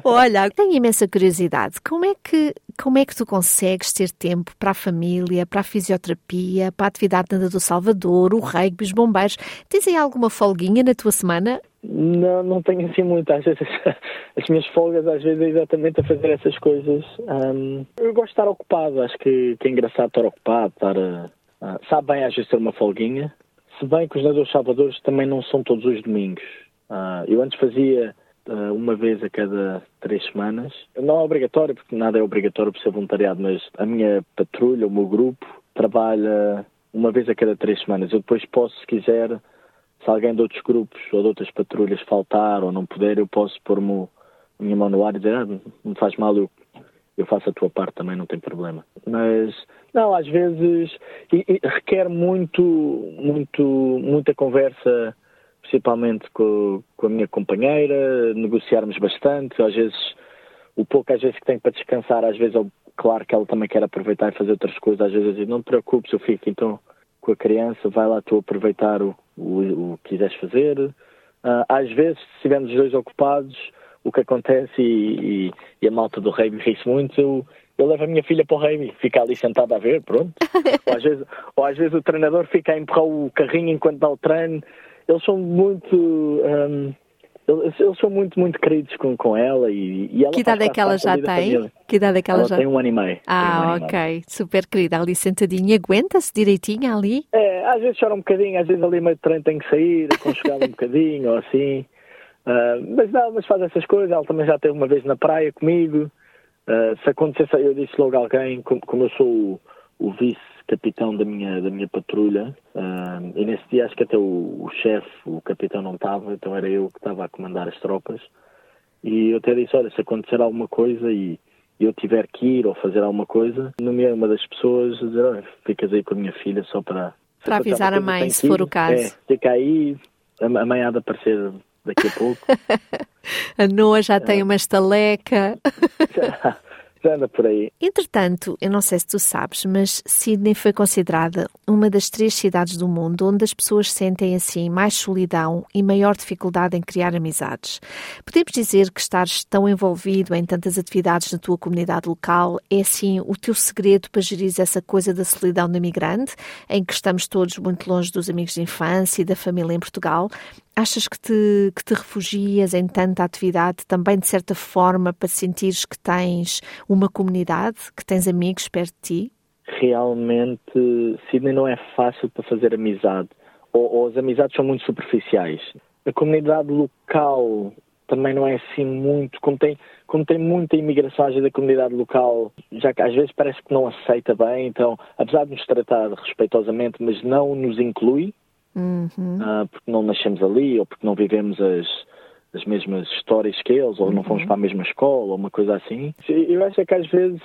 Olha, 0.04 0.50
tenho 0.50 0.74
imensa 0.74 1.08
curiosidade. 1.08 1.76
Como 1.82 2.06
é 2.06 2.14
que 2.24 2.54
como 2.82 2.98
é 2.98 3.06
que 3.06 3.16
tu 3.16 3.26
consegues 3.26 3.94
ter 3.94 4.12
tempo 4.12 4.52
para 4.60 4.72
a 4.72 4.74
família, 4.74 5.46
para 5.46 5.62
a 5.62 5.64
fisioterapia, 5.64 6.72
para 6.72 6.88
a 6.88 6.90
atividade 6.90 7.28
nada 7.32 7.50
do 7.50 7.60
Salvador, 7.60 8.34
o 8.34 8.40
rugby, 8.40 8.84
os 8.84 8.92
bombeiros? 8.92 9.38
Tens 9.70 9.88
aí 9.88 9.96
alguma 9.96 10.30
folguinha 10.30 10.84
na 10.84 10.94
tua 10.94 11.12
semana? 11.12 11.62
Não, 11.82 12.44
não 12.44 12.62
tenho 12.62 12.90
assim 12.90 13.04
muito. 13.04 13.32
Às 13.32 13.46
vezes, 13.46 13.62
as 14.36 14.50
minhas 14.50 14.66
folgas, 14.68 15.08
às 15.08 15.24
vezes, 15.24 15.42
é 15.42 15.50
exatamente 15.50 16.02
a 16.02 16.04
fazer 16.04 16.32
essas 16.32 16.58
coisas. 16.60 17.06
Um, 17.20 17.86
eu 17.98 18.14
gosto 18.14 18.26
de 18.26 18.32
estar 18.32 18.48
ocupado. 18.48 19.02
Acho 19.02 19.18
que, 19.20 19.56
que 19.60 19.68
é 19.68 19.72
engraçado 19.72 20.08
estar 20.08 20.26
ocupado. 20.26 20.74
Estar, 20.76 20.96
sabe 21.90 22.08
bem, 22.08 22.26
às 22.26 22.36
vezes, 22.36 22.50
ter 22.50 22.58
uma 22.58 22.74
folguinha. 22.74 23.34
Se 23.80 23.86
bem 23.86 24.08
que 24.08 24.18
os 24.18 24.24
nadadores 24.24 24.52
salvadores 24.52 25.00
também 25.02 25.28
não 25.28 25.42
são 25.44 25.64
todos 25.64 25.84
os 25.86 26.02
domingos. 26.04 26.44
Uh, 26.90 27.26
eu 27.28 27.42
antes 27.42 27.60
fazia 27.60 28.16
uh, 28.48 28.74
uma 28.74 28.96
vez 28.96 29.22
a 29.24 29.30
cada 29.30 29.82
três 30.00 30.24
semanas. 30.32 30.74
Não 30.98 31.20
é 31.20 31.24
obrigatório, 31.24 31.76
porque 31.76 31.96
nada 31.96 32.18
é 32.18 32.22
obrigatório 32.22 32.72
por 32.72 32.80
ser 32.82 32.92
voluntariado, 32.92 33.42
mas 33.42 33.62
a 33.78 33.86
minha 33.86 34.24
patrulha, 34.36 34.88
o 34.88 34.92
meu 34.92 35.08
grupo, 35.08 35.46
trabalha 35.74 36.66
uma 36.94 37.12
vez 37.12 37.28
a 37.28 37.36
cada 37.36 37.56
três 37.58 37.82
semanas. 37.82 38.12
Eu 38.14 38.20
depois 38.20 38.46
posso, 38.46 38.80
se 38.80 38.88
quiser, 38.88 39.30
se 40.04 40.10
alguém 40.10 40.34
de 40.34 40.42
outros 40.42 40.62
grupos 40.62 41.02
ou 41.12 41.22
de 41.22 41.28
outras 41.28 41.52
patrulhas 41.52 42.02
faltar 42.04 42.64
ou 42.64 42.72
não 42.72 42.86
puder, 42.86 43.18
eu 43.18 43.28
posso 43.28 43.60
pôr-me 43.64 44.08
minha 44.60 44.76
mão 44.76 44.90
no 44.90 45.06
ar 45.06 45.16
e 45.16 45.20
dizer, 45.20 45.36
ah, 45.36 45.46
não 45.84 45.96
faz 45.96 46.16
mal, 46.16 46.36
eu, 46.38 46.50
eu 47.17 47.25
faço 47.25 47.49
a 47.49 47.54
tua 47.54 47.69
parte 47.69 47.95
também, 47.95 48.15
não 48.15 48.25
tem 48.25 48.39
problema. 48.39 48.86
Mas, 49.06 49.56
não, 49.93 50.13
às 50.13 50.28
vezes 50.28 50.91
e, 51.32 51.45
e 51.47 51.60
requer 51.67 52.10
muito, 52.10 52.62
muito, 52.62 53.63
muita 53.63 54.34
conversa 54.34 55.15
principalmente 55.62 56.30
com, 56.32 56.84
com 56.95 57.08
a 57.08 57.10
minha 57.10 57.28
companheira, 57.28 58.34
negociarmos 58.36 58.97
bastante, 58.99 59.60
às 59.62 59.73
vezes 59.73 59.95
o 60.75 60.86
pouco 60.86 61.12
às 61.12 61.21
vezes 61.21 61.39
que 61.39 61.45
tenho 61.45 61.60
para 61.60 61.71
descansar, 61.71 62.23
às 62.23 62.38
vezes 62.38 62.56
claro 62.95 63.25
que 63.25 63.34
ela 63.34 63.45
também 63.45 63.67
quer 63.67 63.84
aproveitar 63.84 64.32
e 64.32 64.38
fazer 64.38 64.51
outras 64.51 64.78
coisas, 64.80 65.06
às 65.06 65.12
vezes 65.12 65.28
eu 65.28 65.34
digo, 65.34 65.49
não 65.49 65.62
te 65.62 65.65
preocupes, 65.65 66.13
eu 66.13 66.19
fico 66.19 66.49
então 66.49 66.80
com 67.19 67.32
a 67.32 67.36
criança, 67.36 67.89
vai 67.89 68.08
lá 68.08 68.21
tu 68.21 68.38
aproveitar 68.38 69.01
o, 69.01 69.15
o, 69.36 69.93
o 69.93 69.99
que 70.04 70.12
quiseres 70.12 70.36
fazer. 70.36 70.78
Uh, 70.80 71.65
às 71.67 71.91
vezes, 71.91 72.19
se 72.19 72.36
estivermos 72.36 72.69
os 72.69 72.78
dois 72.78 72.93
ocupados, 72.93 73.56
o 74.06 74.12
que 74.12 74.22
acontece, 74.22 74.80
e, 74.82 75.48
e, 75.48 75.52
e 75.82 75.88
a 75.88 75.91
malta 75.91 76.22
do 76.22 76.30
rei 76.30 76.50
ri-se 76.50 76.88
muito, 76.88 77.20
eu, 77.20 77.46
eu 77.76 77.88
levo 77.88 78.04
a 78.04 78.08
minha 78.08 78.24
filha 78.24 78.46
para 78.46 78.56
o 78.56 78.60
rei, 78.60 78.94
fica 79.02 79.22
ali 79.22 79.36
sentada 79.36 79.76
a 79.76 79.80
ver, 79.80 80.02
pronto. 80.04 80.32
ou, 80.86 80.96
às 80.96 81.04
vezes, 81.04 81.26
ou 81.56 81.65
às 81.65 81.76
vezes 81.76 81.94
o 81.94 82.04
treinador 82.04 82.46
fica 82.46 82.74
a 82.74 82.78
empurrar 82.78 83.04
o 83.04 83.32
carrinho 83.34 83.74
enquanto 83.74 83.98
dá 83.98 84.08
o 84.08 84.15
treino, 84.15 84.62
eles 85.08 85.24
são 85.26 85.38
muito. 85.38 85.96
Um, 85.96 86.94
eles, 87.48 87.80
eles, 87.80 87.98
são 88.00 88.10
muito, 88.10 88.39
muito 88.39 88.60
queridos 88.60 88.96
com, 88.98 89.15
com 89.15 89.38
ela 89.38 89.72
e, 89.72 90.10
e 90.12 90.24
ela 90.24 90.34
Que 90.34 90.41
idade 90.41 90.63
é 90.63 90.70
que 90.70 90.80
ela 90.80 90.98
já 90.98 91.15
tem? 91.15 91.72
Que 91.88 91.98
idade 91.98 92.18
é 92.18 92.22
que 92.22 92.32
ela, 92.32 92.41
ela 92.41 92.50
já 92.50 92.58
tem? 92.58 92.65
um 92.65 92.78
ano 92.78 92.88
e 92.88 92.91
meio. 92.91 93.20
Ah, 93.28 93.78
um 93.80 93.86
ok. 93.86 94.24
Super 94.28 94.65
querida. 94.65 95.00
Ali 95.00 95.13
sentadinha, 95.15 95.76
aguenta-se 95.76 96.32
direitinho 96.34 96.96
ali? 96.96 97.24
É, 97.32 97.65
às 97.65 97.82
vezes 97.82 98.00
chora 98.00 98.15
um 98.15 98.20
bocadinho, 98.20 98.60
às 98.60 98.68
vezes 98.68 98.82
ali 98.82 99.00
meio 99.00 99.15
de 99.15 99.22
treino 99.22 99.44
tem 99.44 99.60
que 99.60 99.70
sair, 99.70 100.08
aconchegar 100.13 100.58
um 100.58 100.68
bocadinho 100.70 101.32
ou 101.32 101.38
assim. 101.38 101.86
Uh, 102.46 102.96
mas 102.96 103.12
não, 103.12 103.32
mas 103.32 103.46
faz 103.46 103.62
essas 103.62 103.86
coisas. 103.86 104.12
Ela 104.12 104.26
também 104.26 104.46
já 104.46 104.60
teve 104.60 104.74
uma 104.74 104.88
vez 104.88 105.04
na 105.04 105.16
praia 105.16 105.52
comigo. 105.52 106.12
Uh, 106.68 106.98
se 107.04 107.10
acontecesse, 107.10 107.56
eu 107.62 107.74
disse 107.74 107.94
logo 107.98 108.16
a 108.16 108.20
alguém, 108.20 108.62
como, 108.62 108.82
como 108.82 109.04
eu 109.06 109.10
sou 109.12 109.28
o, 109.28 109.60
o 110.00 110.12
vice 110.12 110.40
capitão 110.68 111.16
da 111.16 111.24
minha, 111.24 111.62
da 111.62 111.70
minha 111.70 111.88
patrulha. 111.88 112.56
Uh, 112.74 113.34
e 113.36 113.46
nesse 113.46 113.64
dia 113.70 113.86
acho 113.86 113.96
que 113.96 114.04
até 114.04 114.18
o, 114.18 114.22
o 114.64 114.70
chefe, 114.82 115.10
o 115.26 115.42
capitão 115.42 115.82
não 115.82 115.96
estava, 115.96 116.34
então 116.34 116.56
era 116.56 116.68
eu 116.68 116.90
que 116.90 116.98
estava 116.98 117.26
a 117.26 117.30
comandar 117.30 117.68
as 117.68 117.80
tropas. 117.80 118.22
E 119.04 119.30
eu 119.32 119.38
até 119.38 119.54
disse, 119.54 119.76
olha, 119.76 119.92
se 119.92 120.02
acontecer 120.02 120.42
alguma 120.42 120.68
coisa 120.68 121.12
e 121.12 121.40
eu 121.80 121.94
tiver 121.94 122.26
que 122.28 122.46
ir 122.46 122.66
ou 122.66 122.74
fazer 122.76 123.04
alguma 123.04 123.26
coisa, 123.26 123.72
nomeei 123.80 124.12
uma 124.12 124.28
das 124.28 124.44
pessoas 124.48 124.98
a 125.02 125.06
dizer, 125.06 125.24
olha, 125.24 125.44
ficas 125.66 125.94
aí 125.94 126.04
com 126.04 126.16
a 126.16 126.18
minha 126.18 126.34
filha 126.34 126.64
só 126.64 126.82
para... 126.82 127.14
Para 127.44 127.58
avisar 127.58 127.94
a 127.94 128.02
mãe, 128.02 128.32
se 128.32 128.48
for 128.48 128.60
o 128.60 128.68
caso. 128.68 128.96
É, 128.96 129.10
fica 129.28 129.52
aí, 129.52 129.96
a 130.42 130.66
mãe 130.66 130.82
há 130.82 130.90
de 130.90 130.98
aparecer 130.98 131.52
daqui 131.86 132.08
a 132.08 132.12
pouco. 132.12 132.41
a 133.58 133.67
Noa 133.67 134.02
já 134.02 134.19
tem 134.19 134.41
uma 134.41 134.56
estaleca. 134.56 135.58
anda 137.10 137.28
por 137.28 137.45
aí. 137.45 137.71
Entretanto, 137.80 138.58
eu 138.60 138.69
não 138.69 138.82
sei 138.82 139.00
se 139.00 139.08
tu 139.08 139.19
sabes, 139.19 139.65
mas 139.65 140.02
Sydney 140.06 140.54
foi 140.54 140.74
considerada 140.74 141.48
uma 141.67 141.89
das 141.89 142.10
três 142.10 142.34
cidades 142.34 142.78
do 142.78 142.88
mundo 142.88 143.28
onde 143.28 143.43
as 143.43 143.54
pessoas 143.54 143.91
sentem 143.91 144.36
assim 144.36 144.69
mais 144.69 144.93
solidão 144.93 145.65
e 145.74 145.84
maior 145.84 146.15
dificuldade 146.15 146.78
em 146.78 146.82
criar 146.82 147.15
amizades. 147.15 147.80
Podemos 148.24 148.52
dizer 148.54 148.91
que 148.91 149.00
estares 149.00 149.43
tão 149.43 149.67
envolvido 149.67 150.34
em 150.34 150.45
tantas 150.45 150.78
atividades 150.78 151.32
na 151.32 151.38
tua 151.38 151.58
comunidade 151.58 152.08
local 152.08 152.60
é 152.69 152.82
assim 152.82 153.19
o 153.19 153.36
teu 153.36 153.54
segredo 153.54 154.10
para 154.10 154.21
gerir 154.21 154.54
essa 154.58 154.82
coisa 154.82 155.13
da 155.13 155.26
solidão 155.26 155.69
do 155.69 155.78
imigrante, 155.78 156.36
em 156.69 156.84
que 156.84 156.93
estamos 156.93 157.28
todos 157.28 157.58
muito 157.58 157.89
longe 157.89 158.12
dos 158.12 158.30
amigos 158.30 158.54
de 158.54 158.62
infância 158.62 159.21
e 159.21 159.26
da 159.26 159.36
família 159.36 159.74
em 159.74 159.80
Portugal 159.80 160.30
Achas 160.78 161.08
que 161.08 161.18
te, 161.18 161.72
que 161.74 161.86
te 161.86 161.94
refugias 161.94 162.74
em 162.74 162.86
tanta 162.86 163.24
atividade 163.24 163.86
também, 163.88 164.20
de 164.20 164.28
certa 164.28 164.54
forma, 164.54 165.14
para 165.14 165.30
sentires 165.30 165.86
que 165.86 165.98
tens 165.98 166.60
uma 166.90 167.08
comunidade, 167.08 167.78
que 167.96 168.06
tens 168.06 168.28
amigos 168.28 168.68
perto 168.68 168.94
de 169.02 169.02
ti? 169.02 169.32
Realmente, 169.80 170.60
Sydney 171.32 171.54
não 171.54 171.66
é 171.66 171.78
fácil 171.96 172.30
para 172.30 172.44
fazer 172.44 172.74
amizade, 172.76 173.30
ou, 173.72 173.90
ou 173.90 174.08
as 174.08 174.18
amizades 174.18 174.54
são 174.54 174.66
muito 174.66 174.84
superficiais. 174.84 175.62
A 176.06 176.12
comunidade 176.12 176.70
local 176.70 177.72
também 178.08 178.34
não 178.34 178.46
é 178.46 178.56
assim 178.56 178.86
muito, 178.86 179.40
como 179.40 179.58
tem, 179.58 179.80
como 180.06 180.26
tem 180.26 180.38
muita 180.38 180.76
imigração 180.76 181.42
da 181.42 181.52
comunidade 181.52 181.94
local, 181.96 182.52
já 182.74 182.94
que 182.94 183.02
às 183.02 183.16
vezes 183.16 183.32
parece 183.32 183.64
que 183.64 183.74
não 183.74 183.88
aceita 183.88 184.36
bem, 184.36 184.68
então, 184.68 184.98
apesar 185.18 185.46
de 185.46 185.52
nos 185.52 185.66
tratar 185.66 186.10
respeitosamente, 186.12 187.02
mas 187.02 187.24
não 187.24 187.56
nos 187.56 187.80
inclui, 187.80 188.34
uhum. 188.76 189.38
uh, 189.38 189.68
porque 189.68 189.92
não 189.92 190.04
nascemos 190.04 190.42
ali 190.44 190.80
ou 190.80 190.86
porque 190.86 191.06
não 191.06 191.16
vivemos 191.16 191.60
as, 191.62 191.88
as 192.54 192.66
mesmas 192.66 193.08
histórias 193.12 193.60
que 193.64 193.74
eles 193.74 194.00
ou 194.00 194.08
uhum. 194.08 194.14
não 194.14 194.24
fomos 194.24 194.46
para 194.46 194.56
a 194.56 194.58
mesma 194.58 194.84
escola 194.84 195.32
ou 195.32 195.36
uma 195.36 195.52
coisa 195.52 195.76
assim. 195.76 196.14
Eu 196.28 196.64
acho 196.66 196.86
que 196.86 196.94
às 196.94 197.08
vezes 197.10 197.42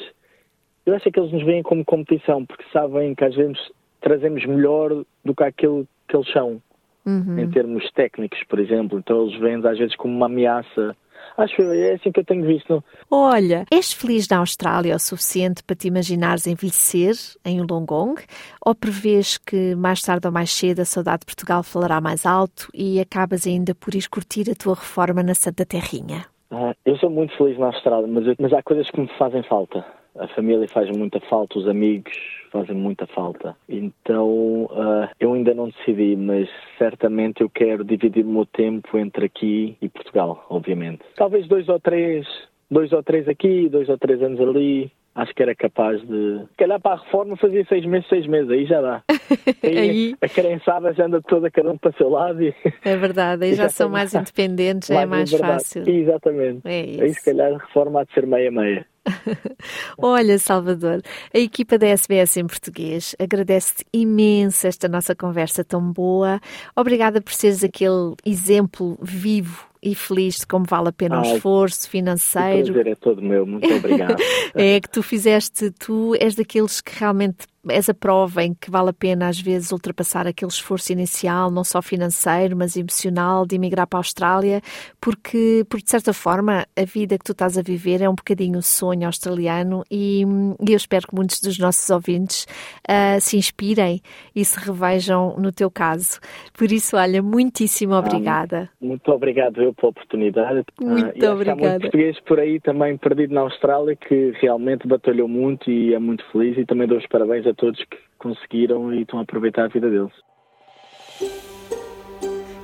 eu 0.86 0.94
acho 0.94 1.10
que 1.10 1.20
eles 1.20 1.32
nos 1.32 1.44
veem 1.44 1.62
como 1.62 1.84
competição 1.84 2.44
porque 2.44 2.64
sabem 2.72 3.14
que 3.14 3.24
às 3.24 3.34
vezes 3.34 3.58
trazemos 4.00 4.44
melhor 4.46 5.04
do 5.24 5.34
que 5.34 5.44
aquilo 5.44 5.86
que 6.08 6.16
eles 6.16 6.30
são 6.32 6.60
uhum. 7.06 7.38
em 7.38 7.50
termos 7.50 7.90
técnicos, 7.92 8.42
por 8.48 8.58
exemplo. 8.58 8.98
Então 8.98 9.26
eles 9.26 9.38
veem 9.38 9.56
às 9.66 9.78
vezes 9.78 9.94
como 9.96 10.14
uma 10.14 10.26
ameaça 10.26 10.96
Acho 11.36 11.62
é 11.62 11.94
assim 11.94 12.12
que 12.12 12.20
eu 12.20 12.24
tenho 12.24 12.44
visto. 12.44 12.82
Olha, 13.10 13.64
és 13.70 13.92
feliz 13.92 14.28
na 14.28 14.38
Austrália 14.38 14.94
o 14.94 14.98
suficiente 14.98 15.62
para 15.62 15.76
te 15.76 15.88
imaginares 15.88 16.46
envelhecer 16.46 17.14
em 17.44 17.60
Wollongong? 17.60 18.16
Ou 18.64 18.74
prevês 18.74 19.38
que 19.38 19.74
mais 19.74 20.02
tarde 20.02 20.26
ou 20.26 20.32
mais 20.32 20.50
cedo 20.50 20.80
a 20.80 20.84
saudade 20.84 21.20
de 21.20 21.26
Portugal 21.26 21.62
falará 21.62 22.00
mais 22.00 22.26
alto 22.26 22.68
e 22.74 23.00
acabas 23.00 23.46
ainda 23.46 23.74
por 23.74 23.94
ir 23.94 24.08
curtir 24.08 24.50
a 24.50 24.54
tua 24.54 24.74
reforma 24.74 25.22
na 25.22 25.34
Santa 25.34 25.64
Terrinha? 25.64 26.26
Ah, 26.50 26.74
eu 26.84 26.96
sou 26.96 27.08
muito 27.08 27.36
feliz 27.36 27.58
na 27.58 27.66
Austrália, 27.66 28.08
mas, 28.08 28.36
mas 28.38 28.52
há 28.52 28.62
coisas 28.62 28.90
que 28.90 29.00
me 29.00 29.08
fazem 29.18 29.42
falta. 29.44 29.84
A 30.18 30.26
família 30.28 30.66
faz 30.68 30.90
muita 30.96 31.20
falta, 31.20 31.58
os 31.58 31.68
amigos 31.68 32.39
fazem 32.50 32.74
muita 32.74 33.06
falta. 33.08 33.56
Então 33.68 34.64
uh, 34.64 35.08
eu 35.18 35.32
ainda 35.32 35.54
não 35.54 35.68
decidi, 35.68 36.16
mas 36.16 36.48
certamente 36.78 37.40
eu 37.40 37.50
quero 37.50 37.84
dividir 37.84 38.24
o 38.24 38.28
meu 38.28 38.46
tempo 38.46 38.98
entre 38.98 39.26
aqui 39.26 39.76
e 39.80 39.88
Portugal, 39.88 40.44
obviamente. 40.48 41.02
Talvez 41.16 41.46
dois 41.48 41.68
ou 41.68 41.80
três, 41.80 42.26
dois 42.70 42.92
ou 42.92 43.02
três 43.02 43.28
aqui, 43.28 43.68
dois 43.68 43.88
ou 43.88 43.98
três 43.98 44.22
anos 44.22 44.40
ali, 44.40 44.90
acho 45.14 45.34
que 45.34 45.42
era 45.42 45.54
capaz 45.54 46.00
de. 46.00 46.40
Se 46.50 46.56
calhar 46.56 46.80
para 46.80 46.92
a 46.92 47.02
reforma 47.02 47.36
fazia 47.36 47.64
seis 47.66 47.84
meses, 47.84 48.08
seis 48.08 48.26
meses, 48.26 48.50
aí 48.50 48.66
já 48.66 48.80
dá. 48.80 49.02
Aí, 49.62 49.78
aí... 49.78 50.16
A 50.20 50.28
criançada 50.28 50.92
já 50.92 51.06
anda 51.06 51.22
toda 51.22 51.50
cada 51.50 51.70
um 51.70 51.78
para 51.78 51.90
o 51.90 51.94
seu 51.94 52.08
lado. 52.08 52.42
E... 52.42 52.52
É 52.84 52.96
verdade, 52.96 53.44
aí 53.44 53.54
já, 53.54 53.64
já 53.64 53.68
são 53.68 53.88
mais 53.88 54.12
independentes, 54.14 54.88
já 54.88 55.02
é 55.02 55.06
mais 55.06 55.30
fácil. 55.30 55.88
Exatamente. 55.88 56.62
É 56.64 56.84
isso. 56.84 57.02
Aí 57.02 57.14
se 57.14 57.24
calhar 57.24 57.52
a 57.52 57.58
reforma 57.58 58.00
há 58.00 58.04
de 58.04 58.12
ser 58.12 58.26
meia-meia. 58.26 58.84
Olha, 59.98 60.38
Salvador, 60.38 61.02
a 61.34 61.38
equipa 61.38 61.78
da 61.78 61.86
SBS 61.86 62.36
em 62.36 62.46
português 62.46 63.14
agradece-te 63.18 63.84
imenso 63.92 64.66
esta 64.66 64.88
nossa 64.88 65.14
conversa 65.14 65.64
tão 65.64 65.92
boa. 65.92 66.40
Obrigada 66.76 67.20
por 67.20 67.32
seres 67.32 67.64
aquele 67.64 68.14
exemplo 68.24 68.98
vivo 69.00 69.68
e 69.82 69.94
feliz 69.94 70.36
de 70.36 70.46
como 70.46 70.66
vale 70.66 70.88
a 70.88 70.92
pena 70.92 71.16
o 71.16 71.20
um 71.20 71.34
esforço 71.34 71.88
financeiro. 71.88 72.70
O 72.70 72.72
prazer 72.74 72.86
é 72.88 72.94
todo 72.94 73.22
meu, 73.22 73.46
muito 73.46 73.72
obrigado. 73.72 74.20
é 74.54 74.80
que 74.80 74.90
tu 74.90 75.02
fizeste, 75.02 75.70
tu 75.70 76.14
és 76.20 76.34
daqueles 76.34 76.80
que 76.80 76.98
realmente 76.98 77.46
és 77.68 77.88
a 77.88 77.94
prova 77.94 78.42
em 78.42 78.54
que 78.54 78.70
vale 78.70 78.90
a 78.90 78.92
pena 78.92 79.28
às 79.28 79.40
vezes 79.40 79.72
ultrapassar 79.72 80.26
aquele 80.26 80.50
esforço 80.50 80.92
inicial, 80.92 81.50
não 81.50 81.64
só 81.64 81.82
financeiro, 81.82 82.56
mas 82.56 82.76
emocional, 82.76 83.44
de 83.44 83.56
emigrar 83.56 83.86
para 83.86 83.98
a 83.98 84.00
Austrália, 84.00 84.60
porque, 85.00 85.64
porque 85.68 85.84
de 85.84 85.90
certa 85.90 86.12
forma 86.12 86.66
a 86.76 86.84
vida 86.84 87.18
que 87.18 87.24
tu 87.24 87.32
estás 87.32 87.58
a 87.58 87.62
viver 87.62 88.00
é 88.00 88.08
um 88.08 88.14
bocadinho 88.14 88.58
o 88.58 88.62
sonho 88.62 89.06
australiano 89.06 89.84
e, 89.90 90.22
e 90.22 90.72
eu 90.72 90.76
espero 90.76 91.06
que 91.06 91.14
muitos 91.14 91.40
dos 91.40 91.58
nossos 91.58 91.88
ouvintes 91.90 92.46
uh, 92.88 93.20
se 93.20 93.36
inspirem 93.36 94.00
e 94.34 94.44
se 94.44 94.58
revejam 94.58 95.36
no 95.38 95.52
teu 95.52 95.70
caso. 95.70 96.18
Por 96.56 96.70
isso, 96.72 96.96
olha, 96.96 97.22
muitíssimo 97.22 97.94
obrigada. 97.94 98.70
Ah, 98.72 98.76
muito 98.84 99.10
obrigado 99.12 99.60
eu 99.62 99.74
pela 99.74 99.90
oportunidade. 99.90 100.64
Muito 100.80 101.26
ah, 101.26 101.32
obrigada. 101.32 101.60
Há 101.60 101.68
muito 101.70 101.80
português 101.82 102.20
por 102.20 102.40
aí 102.40 102.60
também 102.60 102.96
perdido 102.96 103.34
na 103.34 103.42
Austrália 103.42 103.96
que 103.96 104.32
realmente 104.40 104.86
batalhou 104.86 105.28
muito 105.28 105.70
e 105.70 105.94
é 105.94 105.98
muito 105.98 106.24
feliz 106.30 106.56
e 106.56 106.64
também 106.64 106.86
dou 106.86 106.98
os 106.98 107.06
parabéns 107.06 107.46
a 107.50 107.54
todos 107.54 107.78
que 107.84 107.98
conseguiram 108.18 108.92
e 108.92 109.02
estão 109.02 109.18
a 109.18 109.22
aproveitar 109.22 109.64
a 109.64 109.68
vida 109.68 109.90
deles. 109.90 110.12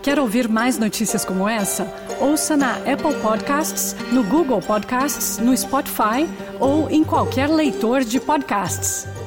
Quer 0.03 0.21
ouvir 0.21 0.49
mais 0.49 0.79
notícias 0.79 1.25
como 1.25 1.49
essa? 1.49 1.85
Ouça 2.21 2.57
na 2.57 2.77
Apple 2.77 3.21
Podcasts, 3.21 3.97
no 4.13 4.23
Google 4.23 4.61
Podcasts, 4.61 5.39
no 5.39 5.57
Spotify 5.57 6.29
ou 6.61 6.89
em 6.89 7.03
qualquer 7.03 7.49
leitor 7.49 8.05
de 8.05 8.21
podcasts. 8.21 9.26